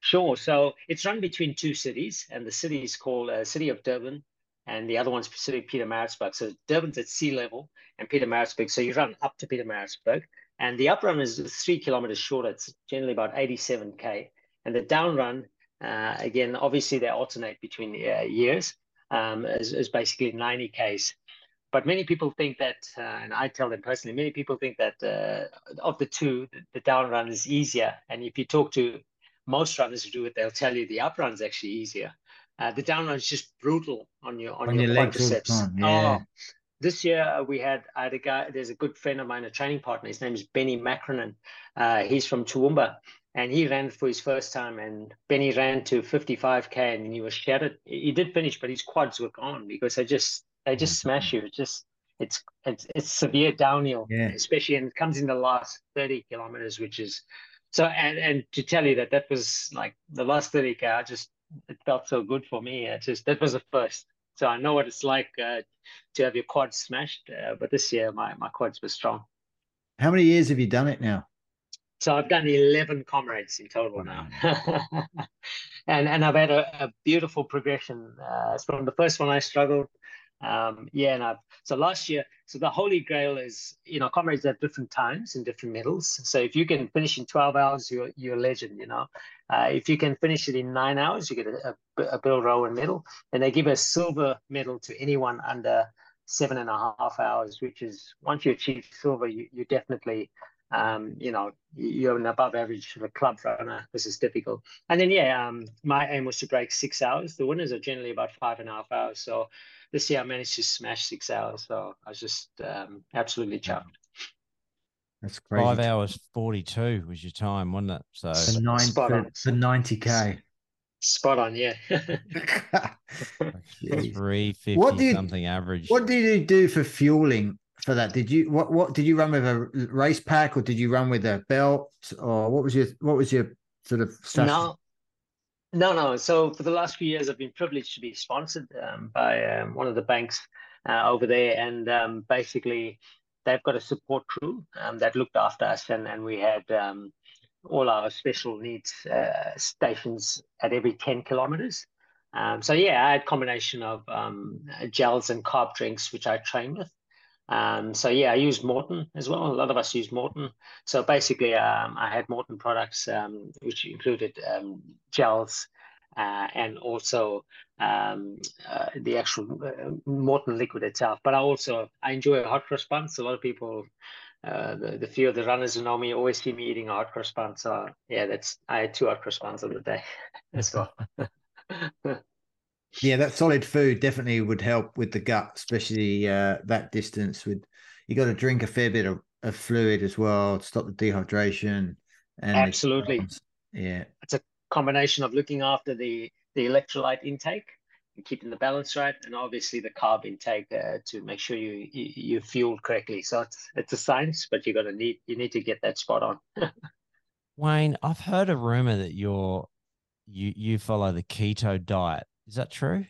[0.01, 0.37] sure.
[0.37, 4.24] So it's run between two cities, and the city is called uh, City of Durban,
[4.66, 6.35] and the other one's City Pietermaritzburg.
[6.35, 8.70] So Durban's at sea level, and Pietermaritzburg.
[8.70, 10.22] So you run up to Pietermaritzburg,
[10.59, 12.51] and the up run is three kilometers shorter.
[12.51, 14.29] It's generally about 87k,
[14.69, 15.47] and the down run,
[15.83, 18.75] uh, again, obviously they alternate between uh, years,
[19.11, 21.14] um, is, is basically 90 k's.
[21.73, 25.03] But many people think that, uh, and I tell them personally, many people think that
[25.03, 27.95] uh, of the two, the, the down run is easier.
[28.11, 29.01] And if you talk to
[29.47, 32.12] most runners who do it, they'll tell you the up run is actually easier.
[32.59, 35.29] Uh, the down run is just brutal on your on, On your, your legs all
[35.31, 35.79] the quadriceps.
[35.79, 36.19] yeah.
[36.21, 36.25] Oh,
[36.81, 38.51] this year we had I had a guy.
[38.51, 40.09] There's a good friend of mine, a training partner.
[40.09, 41.35] His name is Benny Macronin.
[41.75, 42.97] Uh, he's from Toowoomba,
[43.39, 44.80] and he ran for his first time.
[44.80, 47.78] And Benny ran to 55k, and he was shattered.
[47.84, 51.43] He did finish, but his quads were gone because they just they just smash you.
[51.43, 51.86] It's just
[52.18, 54.30] it's it's it's severe downhill, Yeah.
[54.30, 57.22] especially and it comes in the last 30 kilometers, which is
[57.70, 57.84] so.
[57.86, 61.30] And and to tell you that that was like the last 30k, I just
[61.68, 62.86] it felt so good for me.
[62.86, 64.05] It just that was the first.
[64.34, 65.61] So I know what it's like uh,
[66.16, 67.30] to have your quads smashed.
[67.30, 69.24] Uh, but this year, my, my quads were strong.
[70.01, 71.26] How many years have you done it now?
[72.01, 74.29] So I've done 11 comrades in total now.
[75.87, 78.15] and and I've had a, a beautiful progression.
[78.23, 79.89] Uh, from the first one, I struggled.
[80.41, 84.45] Um, yeah, and I've so last year, so the holy grail is, you know, comrades
[84.45, 86.21] have different times and different medals.
[86.23, 89.07] So if you can finish in 12 hours, you're, you're a legend, you know.
[89.53, 92.41] Uh, if you can finish it in nine hours, you get a, a, a Bill
[92.41, 93.05] Rowan medal.
[93.33, 95.87] And they give a silver medal to anyone under
[96.27, 100.31] seven and a half hours, which is once you achieve silver, you, you definitely
[100.71, 103.89] um, you know, you're an above average sort of club runner.
[103.93, 104.62] This is difficult.
[104.89, 107.37] And then, yeah, um, my aim was to break six hours.
[107.37, 109.21] The winners are generally about five and a half hours.
[109.21, 109.49] So
[109.93, 111.64] this year I managed to smash six hours.
[111.66, 113.85] So I was just um, absolutely chuffed.
[115.23, 115.64] That's crazy.
[115.64, 118.03] Five hours forty two was your time, wasn't it?
[118.12, 119.31] So for nine Spot for, on.
[119.35, 120.39] for ninety k.
[121.01, 121.75] Spot on, yeah.
[124.14, 125.89] Three fifty What do you- something average.
[125.89, 128.12] What did you do for fueling for that?
[128.12, 131.11] Did you what what did you run with a race pack or did you run
[131.11, 133.53] with a belt or what was your what was your
[133.85, 134.53] sort of strategy?
[134.53, 134.76] No,
[135.72, 136.16] no, no.
[136.16, 139.74] So for the last few years, I've been privileged to be sponsored um, by um,
[139.74, 140.41] one of the banks
[140.89, 142.99] uh, over there, and um, basically
[143.45, 147.12] they've got a support crew um, that looked after us, and and we had um,
[147.64, 151.87] all our special needs uh, stations at every ten kilometers.
[152.35, 154.61] Um, so yeah, I had a combination of um,
[154.91, 156.91] gels and carb drinks, which I train with.
[157.49, 159.47] Um, so yeah, I used Maurten as well.
[159.47, 160.51] A lot of us use Maurten.
[160.87, 164.83] So basically, um, I had Maurten products, um, which included um,
[165.13, 165.67] gels
[166.17, 167.45] uh, and also
[167.81, 168.37] um,
[168.69, 171.21] uh, the actual uh, Maurten liquid itself.
[171.25, 173.09] But I also I enjoy a hot cross bun.
[173.09, 173.85] So a lot of people,
[174.47, 176.93] uh, the, the few of the runners who know me always see me eating a
[176.93, 177.57] hot cross bun.
[177.57, 180.03] So yeah, that's I had two hot cross buns on the day
[180.55, 180.93] as well.
[183.03, 187.45] Yeah, that solid food definitely would help with the gut, especially uh, that distance.
[187.45, 187.64] With
[188.07, 190.93] you got to drink a fair bit of, of fluid as well to stop the
[190.93, 191.97] dehydration.
[192.41, 193.20] And the Absolutely.
[193.20, 193.41] carbs.
[193.72, 194.05] yeah,
[194.70, 197.68] combination of looking after the the electrolyte intake
[198.16, 201.89] and keeping the balance right, and obviously the carb intake uh, to make sure you,
[201.93, 203.22] you you fuel correctly.
[203.22, 206.22] So it's it's a science, but you're gonna need you need to get that spot
[206.22, 206.39] on.
[207.57, 209.68] Wayne, I've heard a rumor that you're
[210.26, 212.26] you you follow the keto diet.
[212.49, 213.05] Is that true?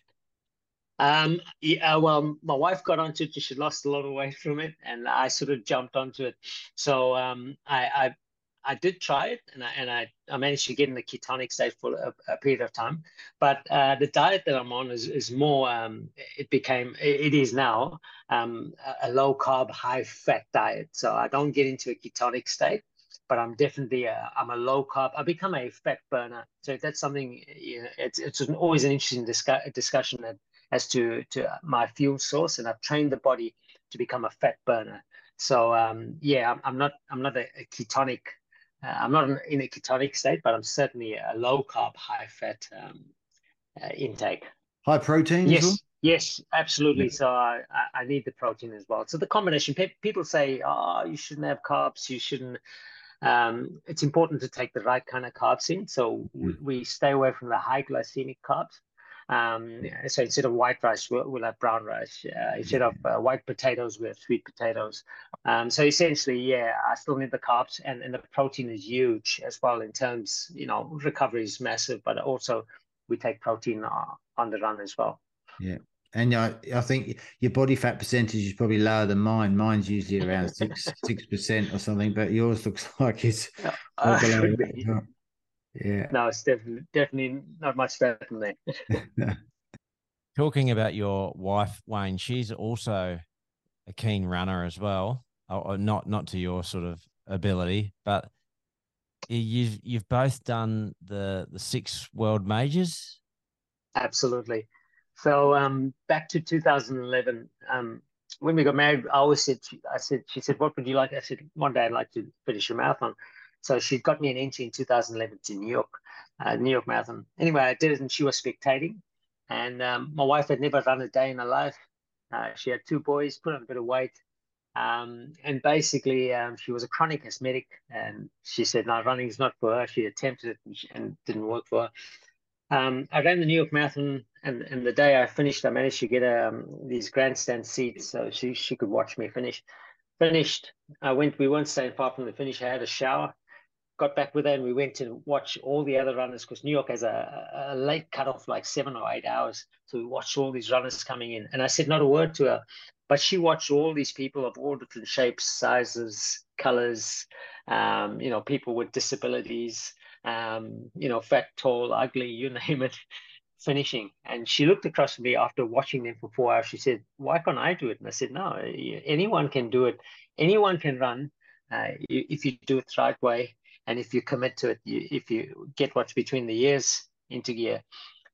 [0.98, 3.34] Um, yeah, well, my wife got onto it.
[3.40, 6.34] She lost a lot of weight from it, and I sort of jumped onto it.
[6.74, 8.16] So um, I, I
[8.64, 11.52] I did try it, and I and I, I managed to get in the ketonic
[11.52, 13.04] state for a, a period of time.
[13.38, 15.70] But uh, the diet that I'm on is is more.
[15.70, 20.88] Um, it became it is now um, a low carb, high fat diet.
[20.92, 22.82] So I don't get into a ketonic state,
[23.28, 25.12] but I'm definitely a, I'm a low carb.
[25.16, 26.46] I become a fat burner.
[26.62, 27.42] So that's something.
[27.56, 30.36] You know, it's it's always an interesting discuss, discussion that
[30.72, 33.54] as to to my fuel source, and I've trained the body
[33.90, 35.04] to become a fat burner.
[35.36, 38.20] So um, yeah, I'm, I'm, not I'm not a, a ketonic.
[38.82, 42.66] Uh, I'm not in a ketonic state, but I'm certainly a low carb, high fat
[42.76, 43.04] um,
[43.82, 44.44] uh, intake.
[44.84, 45.48] High protein.
[45.48, 45.76] Yes, well?
[46.02, 47.04] yes, absolutely.
[47.04, 47.12] Yeah.
[47.12, 47.60] So I,
[47.94, 49.04] I need the protein as well.
[49.06, 49.74] So the combination.
[49.74, 52.08] Pe- people say, oh, you shouldn't have carbs.
[52.08, 52.58] You shouldn't.
[53.20, 55.88] Um, it's important to take the right kind of carbs in.
[55.88, 56.60] So mm.
[56.62, 58.80] we stay away from the high glycemic carbs.
[59.30, 62.24] Um, so instead of white rice, we'll, we'll have brown rice.
[62.24, 65.04] Uh, instead of uh, white potatoes, we have sweet potatoes.
[65.44, 69.42] Um, so essentially, yeah, I still need the carbs, and, and the protein is huge
[69.44, 72.64] as well in terms, you know, recovery is massive, but also
[73.08, 75.20] we take protein uh, on the run as well.
[75.60, 75.78] Yeah.
[76.18, 79.56] And I, I think your body fat percentage is probably lower than mine.
[79.56, 83.48] Mine's usually around six six percent or something, but yours looks like it's
[83.98, 84.18] uh,
[85.74, 86.08] yeah.
[86.10, 88.54] No, it's definitely definitely not much better than
[89.16, 89.36] that.
[90.36, 93.18] Talking about your wife, Wayne, she's also
[93.86, 95.24] a keen runner as well.
[95.48, 98.28] Or not not to your sort of ability, but
[99.28, 103.20] you've you've both done the the six world majors.
[103.94, 104.66] Absolutely.
[105.22, 108.02] So um, back to 2011, um,
[108.38, 109.58] when we got married, I always said,
[109.92, 111.12] I said, she said, what would you like?
[111.12, 113.14] I said, one day I'd like to finish a marathon.
[113.60, 115.90] So she got me an entry in 2011 to New York,
[116.38, 117.26] uh, New York Marathon.
[117.36, 118.96] Anyway, I did it and she was spectating.
[119.50, 121.76] And um, my wife had never run a day in her life.
[122.32, 124.12] Uh, she had two boys, put on a bit of weight.
[124.76, 127.66] Um, and basically, um, she was a chronic asthmatic.
[127.90, 129.86] And she said, no, running is not for her.
[129.88, 131.90] She attempted it and, she, and didn't work for her.
[132.70, 136.00] Um, I ran the New York Marathon, and, and the day I finished, I managed
[136.00, 139.62] to get um, these grandstand seats so she, she could watch me finish.
[140.18, 142.60] Finished, I went, we weren't staying far from the finish.
[142.60, 143.34] I had a shower,
[143.98, 146.70] got back with her and we went to watch all the other runners because New
[146.70, 149.66] York has a, a late cutoff, like seven or eight hours.
[149.86, 151.48] So we watched all these runners coming in.
[151.52, 152.62] And I said not a word to her,
[153.08, 157.26] but she watched all these people of all different shapes, sizes, colors,
[157.66, 159.92] um, you know, people with disabilities,
[160.24, 162.96] um, you know, fat, tall, ugly, you name it,
[163.60, 164.10] finishing.
[164.24, 166.66] And she looked across at me after watching them for four hours.
[166.66, 167.98] She said, Why can't I do it?
[167.98, 168.52] And I said, No,
[169.04, 169.98] anyone can do it.
[170.36, 171.30] Anyone can run
[171.70, 173.56] uh, if you do it the right way
[173.88, 177.54] and if you commit to it, you, if you get what's between the ears into
[177.54, 177.82] gear.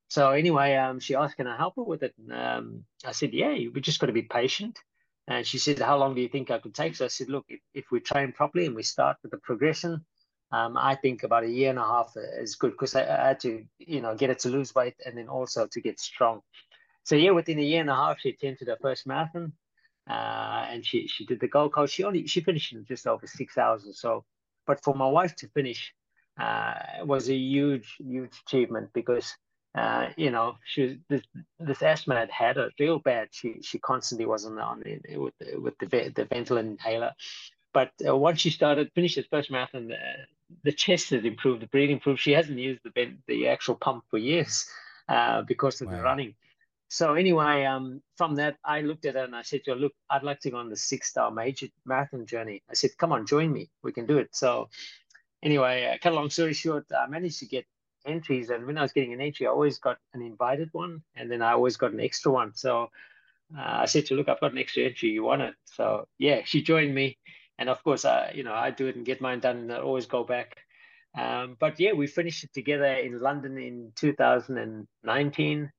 [0.08, 3.32] So anyway, um, she asked, "Can I help her with it?" And, um, I said,
[3.32, 4.78] "Yeah, we just got to be patient."
[5.28, 7.46] And she said, "How long do you think I could take?" So I said, "Look,
[7.48, 10.04] if, if we train properly and we start with the progression,
[10.54, 13.40] um, I think about a year and a half is good because I, I, had
[13.40, 16.42] to, you know, get her to lose weight and then also to get strong.
[17.02, 19.52] So yeah, within a year and a half, she attempted her first marathon,
[20.08, 21.92] uh, and she she did the Gold Coast.
[21.94, 24.24] She only she finished in just over six hours or so.
[24.66, 25.92] But for my wife to finish
[26.38, 29.34] uh, was a huge, huge achievement because
[29.74, 31.22] uh, you know she this,
[31.58, 33.28] this asthma had had her real bad.
[33.32, 37.12] She she constantly was on on the, with the, with the the Ventolin inhaler.
[37.72, 39.98] But uh, once she started finished her first marathon, the,
[40.62, 42.20] the chest has improved, the breathing improved.
[42.20, 44.66] She hasn't used the the actual pump for years
[45.08, 45.96] uh, because of wow.
[45.96, 46.34] the running.
[46.88, 49.94] So anyway, um, from that, I looked at her and I said to her, "Look,
[50.10, 53.52] I'd like to go on the six-star major marathon journey." I said, "Come on, join
[53.52, 53.70] me.
[53.82, 54.68] We can do it." So
[55.42, 57.66] anyway, uh, cut a long story short, I managed to get
[58.06, 61.30] entries, and when I was getting an entry, I always got an invited one, and
[61.30, 62.54] then I always got an extra one.
[62.54, 62.90] So
[63.56, 65.08] uh, I said to her, "Look, I've got an extra entry.
[65.10, 67.18] You want it?" So yeah, she joined me,
[67.58, 69.78] and of course, I you know I do it and get mine done, and I
[69.78, 70.56] always go back.
[71.16, 75.70] Um, but yeah, we finished it together in London in 2019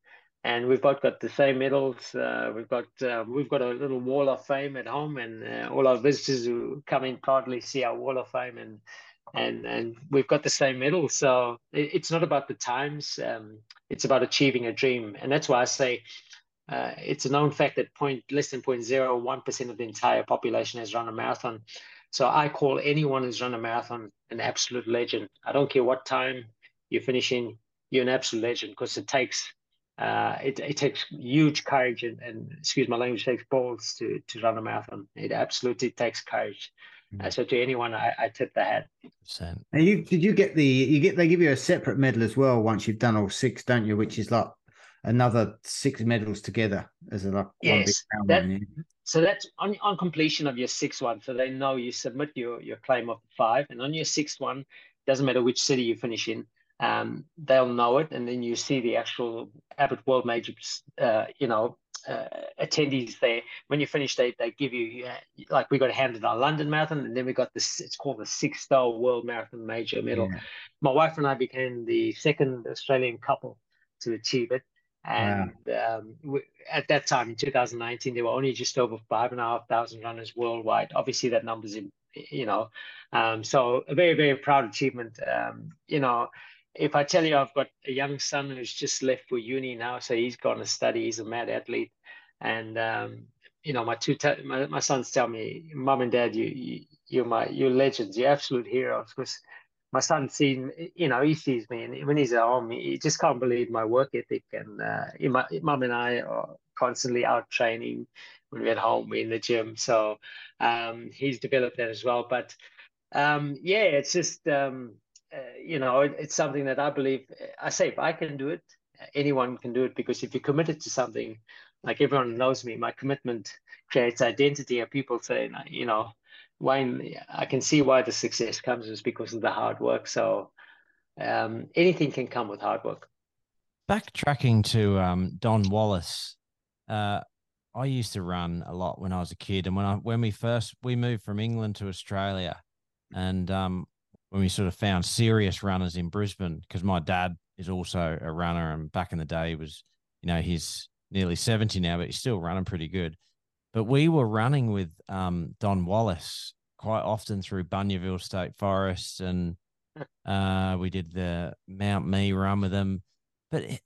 [0.46, 2.14] and we've both got the same medals.
[2.14, 5.70] Uh, we've got uh, we've got a little wall of fame at home, and uh,
[5.74, 8.80] all our visitors who come in proudly see our wall of fame, and
[9.34, 11.10] and and we've got the same medal.
[11.10, 13.58] So it, it's not about the times; um,
[13.90, 16.04] it's about achieving a dream, and that's why I say.
[16.68, 20.80] Uh, it's a known fact that point less than 0.01 percent of the entire population
[20.80, 21.62] has run a marathon.
[22.12, 25.30] So I call anyone who's run a marathon an absolute legend.
[25.46, 26.46] I don't care what time
[26.90, 27.58] you're finishing,
[27.92, 29.52] you're an absolute legend because it takes
[29.98, 34.42] uh, it, it takes huge courage and, and excuse my language, takes balls to to
[34.42, 35.08] run a marathon.
[35.16, 36.72] It absolutely takes courage.
[37.20, 38.88] Uh, so to anyone, I, I tip the hat.
[39.72, 42.36] And you did you get the you get they give you a separate medal as
[42.36, 43.96] well once you've done all six, don't you?
[43.96, 44.48] Which is like
[45.06, 48.58] another six medals together as a like yes, that, yeah.
[49.04, 51.22] So that's on on completion of your sixth one.
[51.22, 54.66] So they know you submit your your claim of five, and on your sixth one,
[55.08, 56.46] doesn't matter which city you finish in,
[56.80, 61.48] um, they'll know it, and then you see the actual Abbott World Majors, uh, you
[61.48, 61.78] know,
[62.08, 62.26] uh,
[62.60, 63.42] attendees there.
[63.68, 65.18] When you finish, they they give you uh,
[65.50, 67.80] like we got a handed our London Marathon, and then we got this.
[67.80, 70.30] It's called the Six Star World Marathon Major Medal.
[70.32, 70.40] Yeah.
[70.82, 73.58] My wife and I became the second Australian couple
[74.02, 74.64] to achieve it.
[75.08, 75.98] And wow.
[76.26, 76.42] um,
[76.72, 80.02] at that time in 2019, there were only just over five and a half thousand
[80.02, 80.92] runners worldwide.
[80.96, 82.70] Obviously, that number's in, you know,
[83.14, 85.20] um, so a very very proud achievement.
[85.26, 86.30] Um, you know,
[86.74, 90.00] if I tell you I've got a young son who's just left for uni now,
[90.00, 91.06] so he's gone to study.
[91.06, 91.92] He's a mad athlete,
[92.42, 93.28] and um,
[93.64, 96.86] you know my two te- my, my sons tell me, "Mom and Dad, you, you
[97.08, 98.18] you're my you're legends.
[98.18, 99.40] You're absolute heroes." Because
[99.96, 100.60] my son sees
[101.02, 103.86] you know he sees me, and when he's at home, he just can't believe my
[103.86, 104.44] work ethic.
[104.52, 105.06] And uh,
[105.62, 108.06] mom and I are constantly out training.
[108.50, 109.78] When we're at home, we're in the gym.
[109.78, 110.18] So
[110.60, 112.28] um, he's developed that as well.
[112.30, 112.54] But
[113.14, 114.96] um, yeah, it's just um,
[115.34, 117.22] uh, you know, it, it's something that I believe.
[117.62, 118.64] I say if I can do it,
[119.14, 121.38] anyone can do it because if you're committed to something,
[121.86, 123.50] like everyone knows me, my commitment
[123.92, 126.10] creates identity, and people say, you know,
[126.60, 130.08] Wayne, I can see why the success comes is because of the hard work.
[130.08, 130.52] So
[131.20, 133.08] um, anything can come with hard work.
[133.90, 136.36] Backtracking to um, Don Wallis,
[136.90, 137.22] uh,
[137.76, 140.22] I used to run a lot when I was a kid, and when I when
[140.22, 142.60] we first we moved from England to Australia,
[143.14, 143.86] and um,
[144.30, 148.32] when we sort of found serious runners in Brisbane, because my dad is also a
[148.32, 149.84] runner, and back in the day he was,
[150.22, 153.18] you know, he's nearly seventy now, but he's still running pretty good.
[153.76, 159.58] But we were running with um, Don Wallis quite often through Bunyaville State Forest, and
[160.26, 163.04] uh, we did the Mount Mee run with him.
[163.52, 163.82] But it,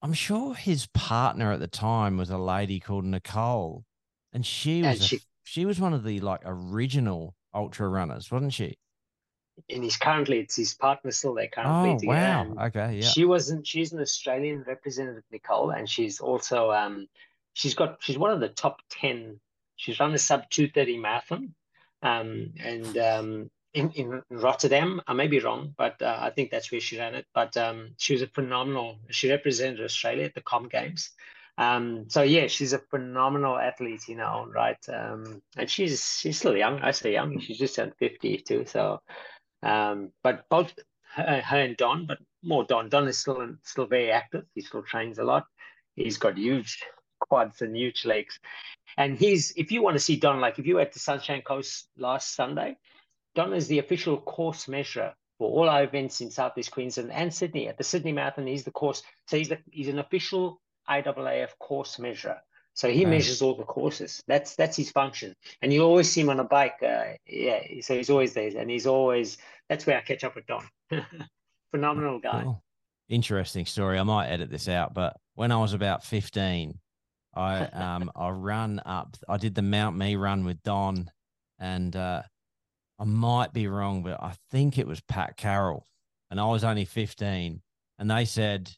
[0.00, 3.84] I'm sure his partner at the time was a lady called Nicole,
[4.32, 8.30] and she was and she, a, she was one of the like original ultra runners,
[8.30, 8.78] wasn't she?
[9.70, 11.90] and he's currently it's his partner still there currently.
[11.90, 12.54] Oh together.
[12.54, 12.66] wow!
[12.66, 13.08] Okay, yeah.
[13.08, 13.66] She wasn't.
[13.66, 17.08] She's an Australian representative, Nicole, and she's also um,
[17.54, 19.40] she's got she's one of the top ten.
[19.76, 21.54] She's run the sub two thirty marathon,
[22.02, 25.00] um, and um, in, in Rotterdam.
[25.06, 27.26] I may be wrong, but uh, I think that's where she ran it.
[27.34, 28.98] But um, she was a phenomenal.
[29.10, 31.10] She represented Australia at the Com Games.
[31.58, 34.78] Um, so yeah, she's a phenomenal athlete, you know, right?
[34.88, 36.80] Um, and she's she's still young.
[36.80, 37.38] I say young.
[37.40, 38.64] She's just turned fifty too.
[38.66, 39.00] So
[39.62, 40.72] um, but both
[41.14, 42.88] her, her, and Don, but more Don.
[42.88, 44.44] Don is still still very active.
[44.54, 45.44] He still trains a lot.
[45.94, 46.82] He's got huge
[47.28, 48.38] quads and huge legs.
[48.96, 51.42] And he's if you want to see Don, like if you were at the Sunshine
[51.42, 52.76] Coast last Sunday,
[53.34, 57.68] Don is the official course measurer for all our events in Southeast Queensland and Sydney.
[57.68, 59.02] At the Sydney Marathon, he's the course.
[59.26, 62.40] So he's the, he's an official IAAF course measurer.
[62.74, 64.22] So he measures all the courses.
[64.26, 65.34] That's that's his function.
[65.60, 66.76] And you always see him on a bike.
[66.82, 69.36] Uh, yeah, so he's always there, and he's always.
[69.68, 70.66] That's where I catch up with Don.
[71.70, 72.42] Phenomenal guy.
[72.44, 72.62] Cool.
[73.08, 73.98] Interesting story.
[73.98, 76.78] I might edit this out, but when I was about fifteen,
[77.34, 79.16] I um I run up.
[79.28, 81.10] I did the Mount Mee run with Don,
[81.58, 82.22] and uh,
[82.98, 85.86] I might be wrong, but I think it was Pat Carroll,
[86.30, 87.62] and I was only fifteen,
[87.98, 88.70] and they said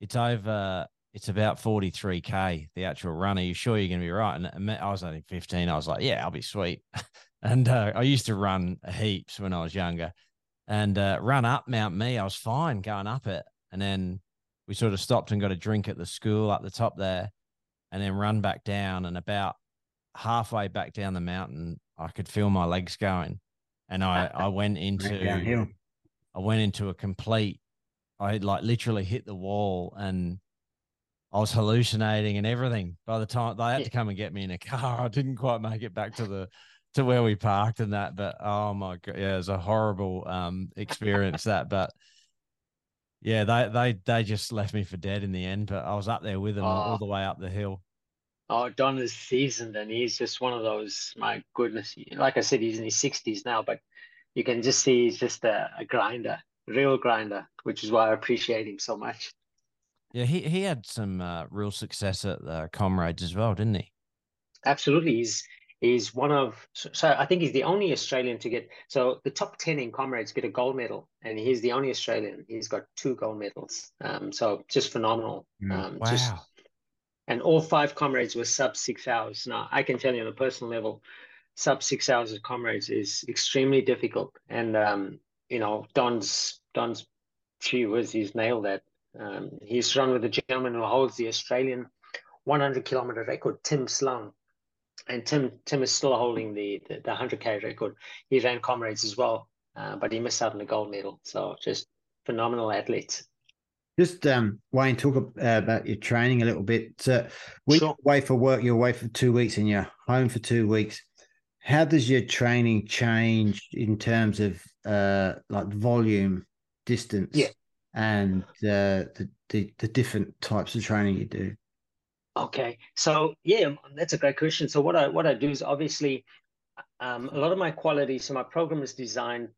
[0.00, 3.38] it's over it's about 43k the actual run.
[3.38, 4.36] Are you sure you're going to be right?
[4.36, 5.66] And I was only 15.
[5.66, 6.82] I was like, yeah, I'll be sweet.
[7.42, 10.12] and uh, I used to run heaps when I was younger,
[10.68, 12.18] and uh, run up Mount Mee.
[12.18, 14.20] I was fine going up it, and then
[14.68, 17.30] we sort of stopped and got a drink at the school up the top there,
[17.92, 19.04] and then run back down.
[19.06, 19.56] And about
[20.14, 23.40] halfway back down the mountain, I could feel my legs going,
[23.88, 25.66] and I I went into
[26.34, 27.60] I went into a complete.
[28.18, 30.38] I like literally hit the wall and
[31.32, 32.96] I was hallucinating and everything.
[33.06, 35.36] By the time they had to come and get me in a car, I didn't
[35.36, 36.48] quite make it back to the
[36.94, 38.16] to where we parked and that.
[38.16, 41.68] But oh my god, yeah, it was a horrible um experience that.
[41.68, 41.90] But
[43.26, 45.66] yeah, they they they just left me for dead in the end.
[45.66, 46.68] But I was up there with them oh.
[46.68, 47.82] all the way up the hill.
[48.48, 51.12] Oh, Don is seasoned and he's just one of those.
[51.16, 53.80] My goodness, like I said, he's in his sixties now, but
[54.36, 58.12] you can just see he's just a, a grinder, real grinder, which is why I
[58.12, 59.32] appreciate him so much.
[60.12, 63.90] Yeah, he, he had some uh, real success at the Comrades as well, didn't he?
[64.64, 65.16] Absolutely.
[65.16, 65.42] He's
[65.86, 69.56] He's one of so, I think he's the only Australian to get so the top
[69.58, 72.44] ten in comrades get a gold medal, and he's the only Australian.
[72.48, 73.92] He's got two gold medals.
[74.00, 75.46] Um, so just phenomenal.
[75.62, 75.72] Mm.
[75.72, 76.10] Um, Wow.
[76.10, 76.32] just
[77.28, 79.46] and all five comrades were sub six hours.
[79.46, 81.02] Now I can tell you on a personal level,
[81.54, 84.32] sub six hours of comrades is extremely difficult.
[84.48, 87.06] And um, you know, Don's Don's
[87.60, 88.82] gee whiz, he's nailed that.
[89.18, 91.86] Um, he's run with a gentleman who holds the Australian
[92.44, 94.32] 100 kilometer record, Tim Sloan.
[95.08, 97.94] And Tim Tim is still holding the the, the 100k record.
[98.28, 101.20] He ran comrades as well, uh, but he missed out on the gold medal.
[101.22, 101.86] So just
[102.24, 103.24] phenomenal athletes.
[103.98, 106.92] Just um, Wayne, talk uh, about your training a little bit.
[107.00, 107.26] So,
[107.66, 107.96] we Sure.
[108.04, 108.62] away for work.
[108.62, 111.00] You're away for two weeks, and you're home for two weeks.
[111.60, 116.44] How does your training change in terms of uh, like volume,
[116.84, 117.48] distance, Yeah.
[117.94, 121.54] and uh, the, the the different types of training you do?
[122.36, 124.68] Okay, so yeah, that's a great question.
[124.68, 126.24] So what I what I do is obviously
[127.00, 128.18] um, a lot of my quality.
[128.18, 129.48] So my program is designed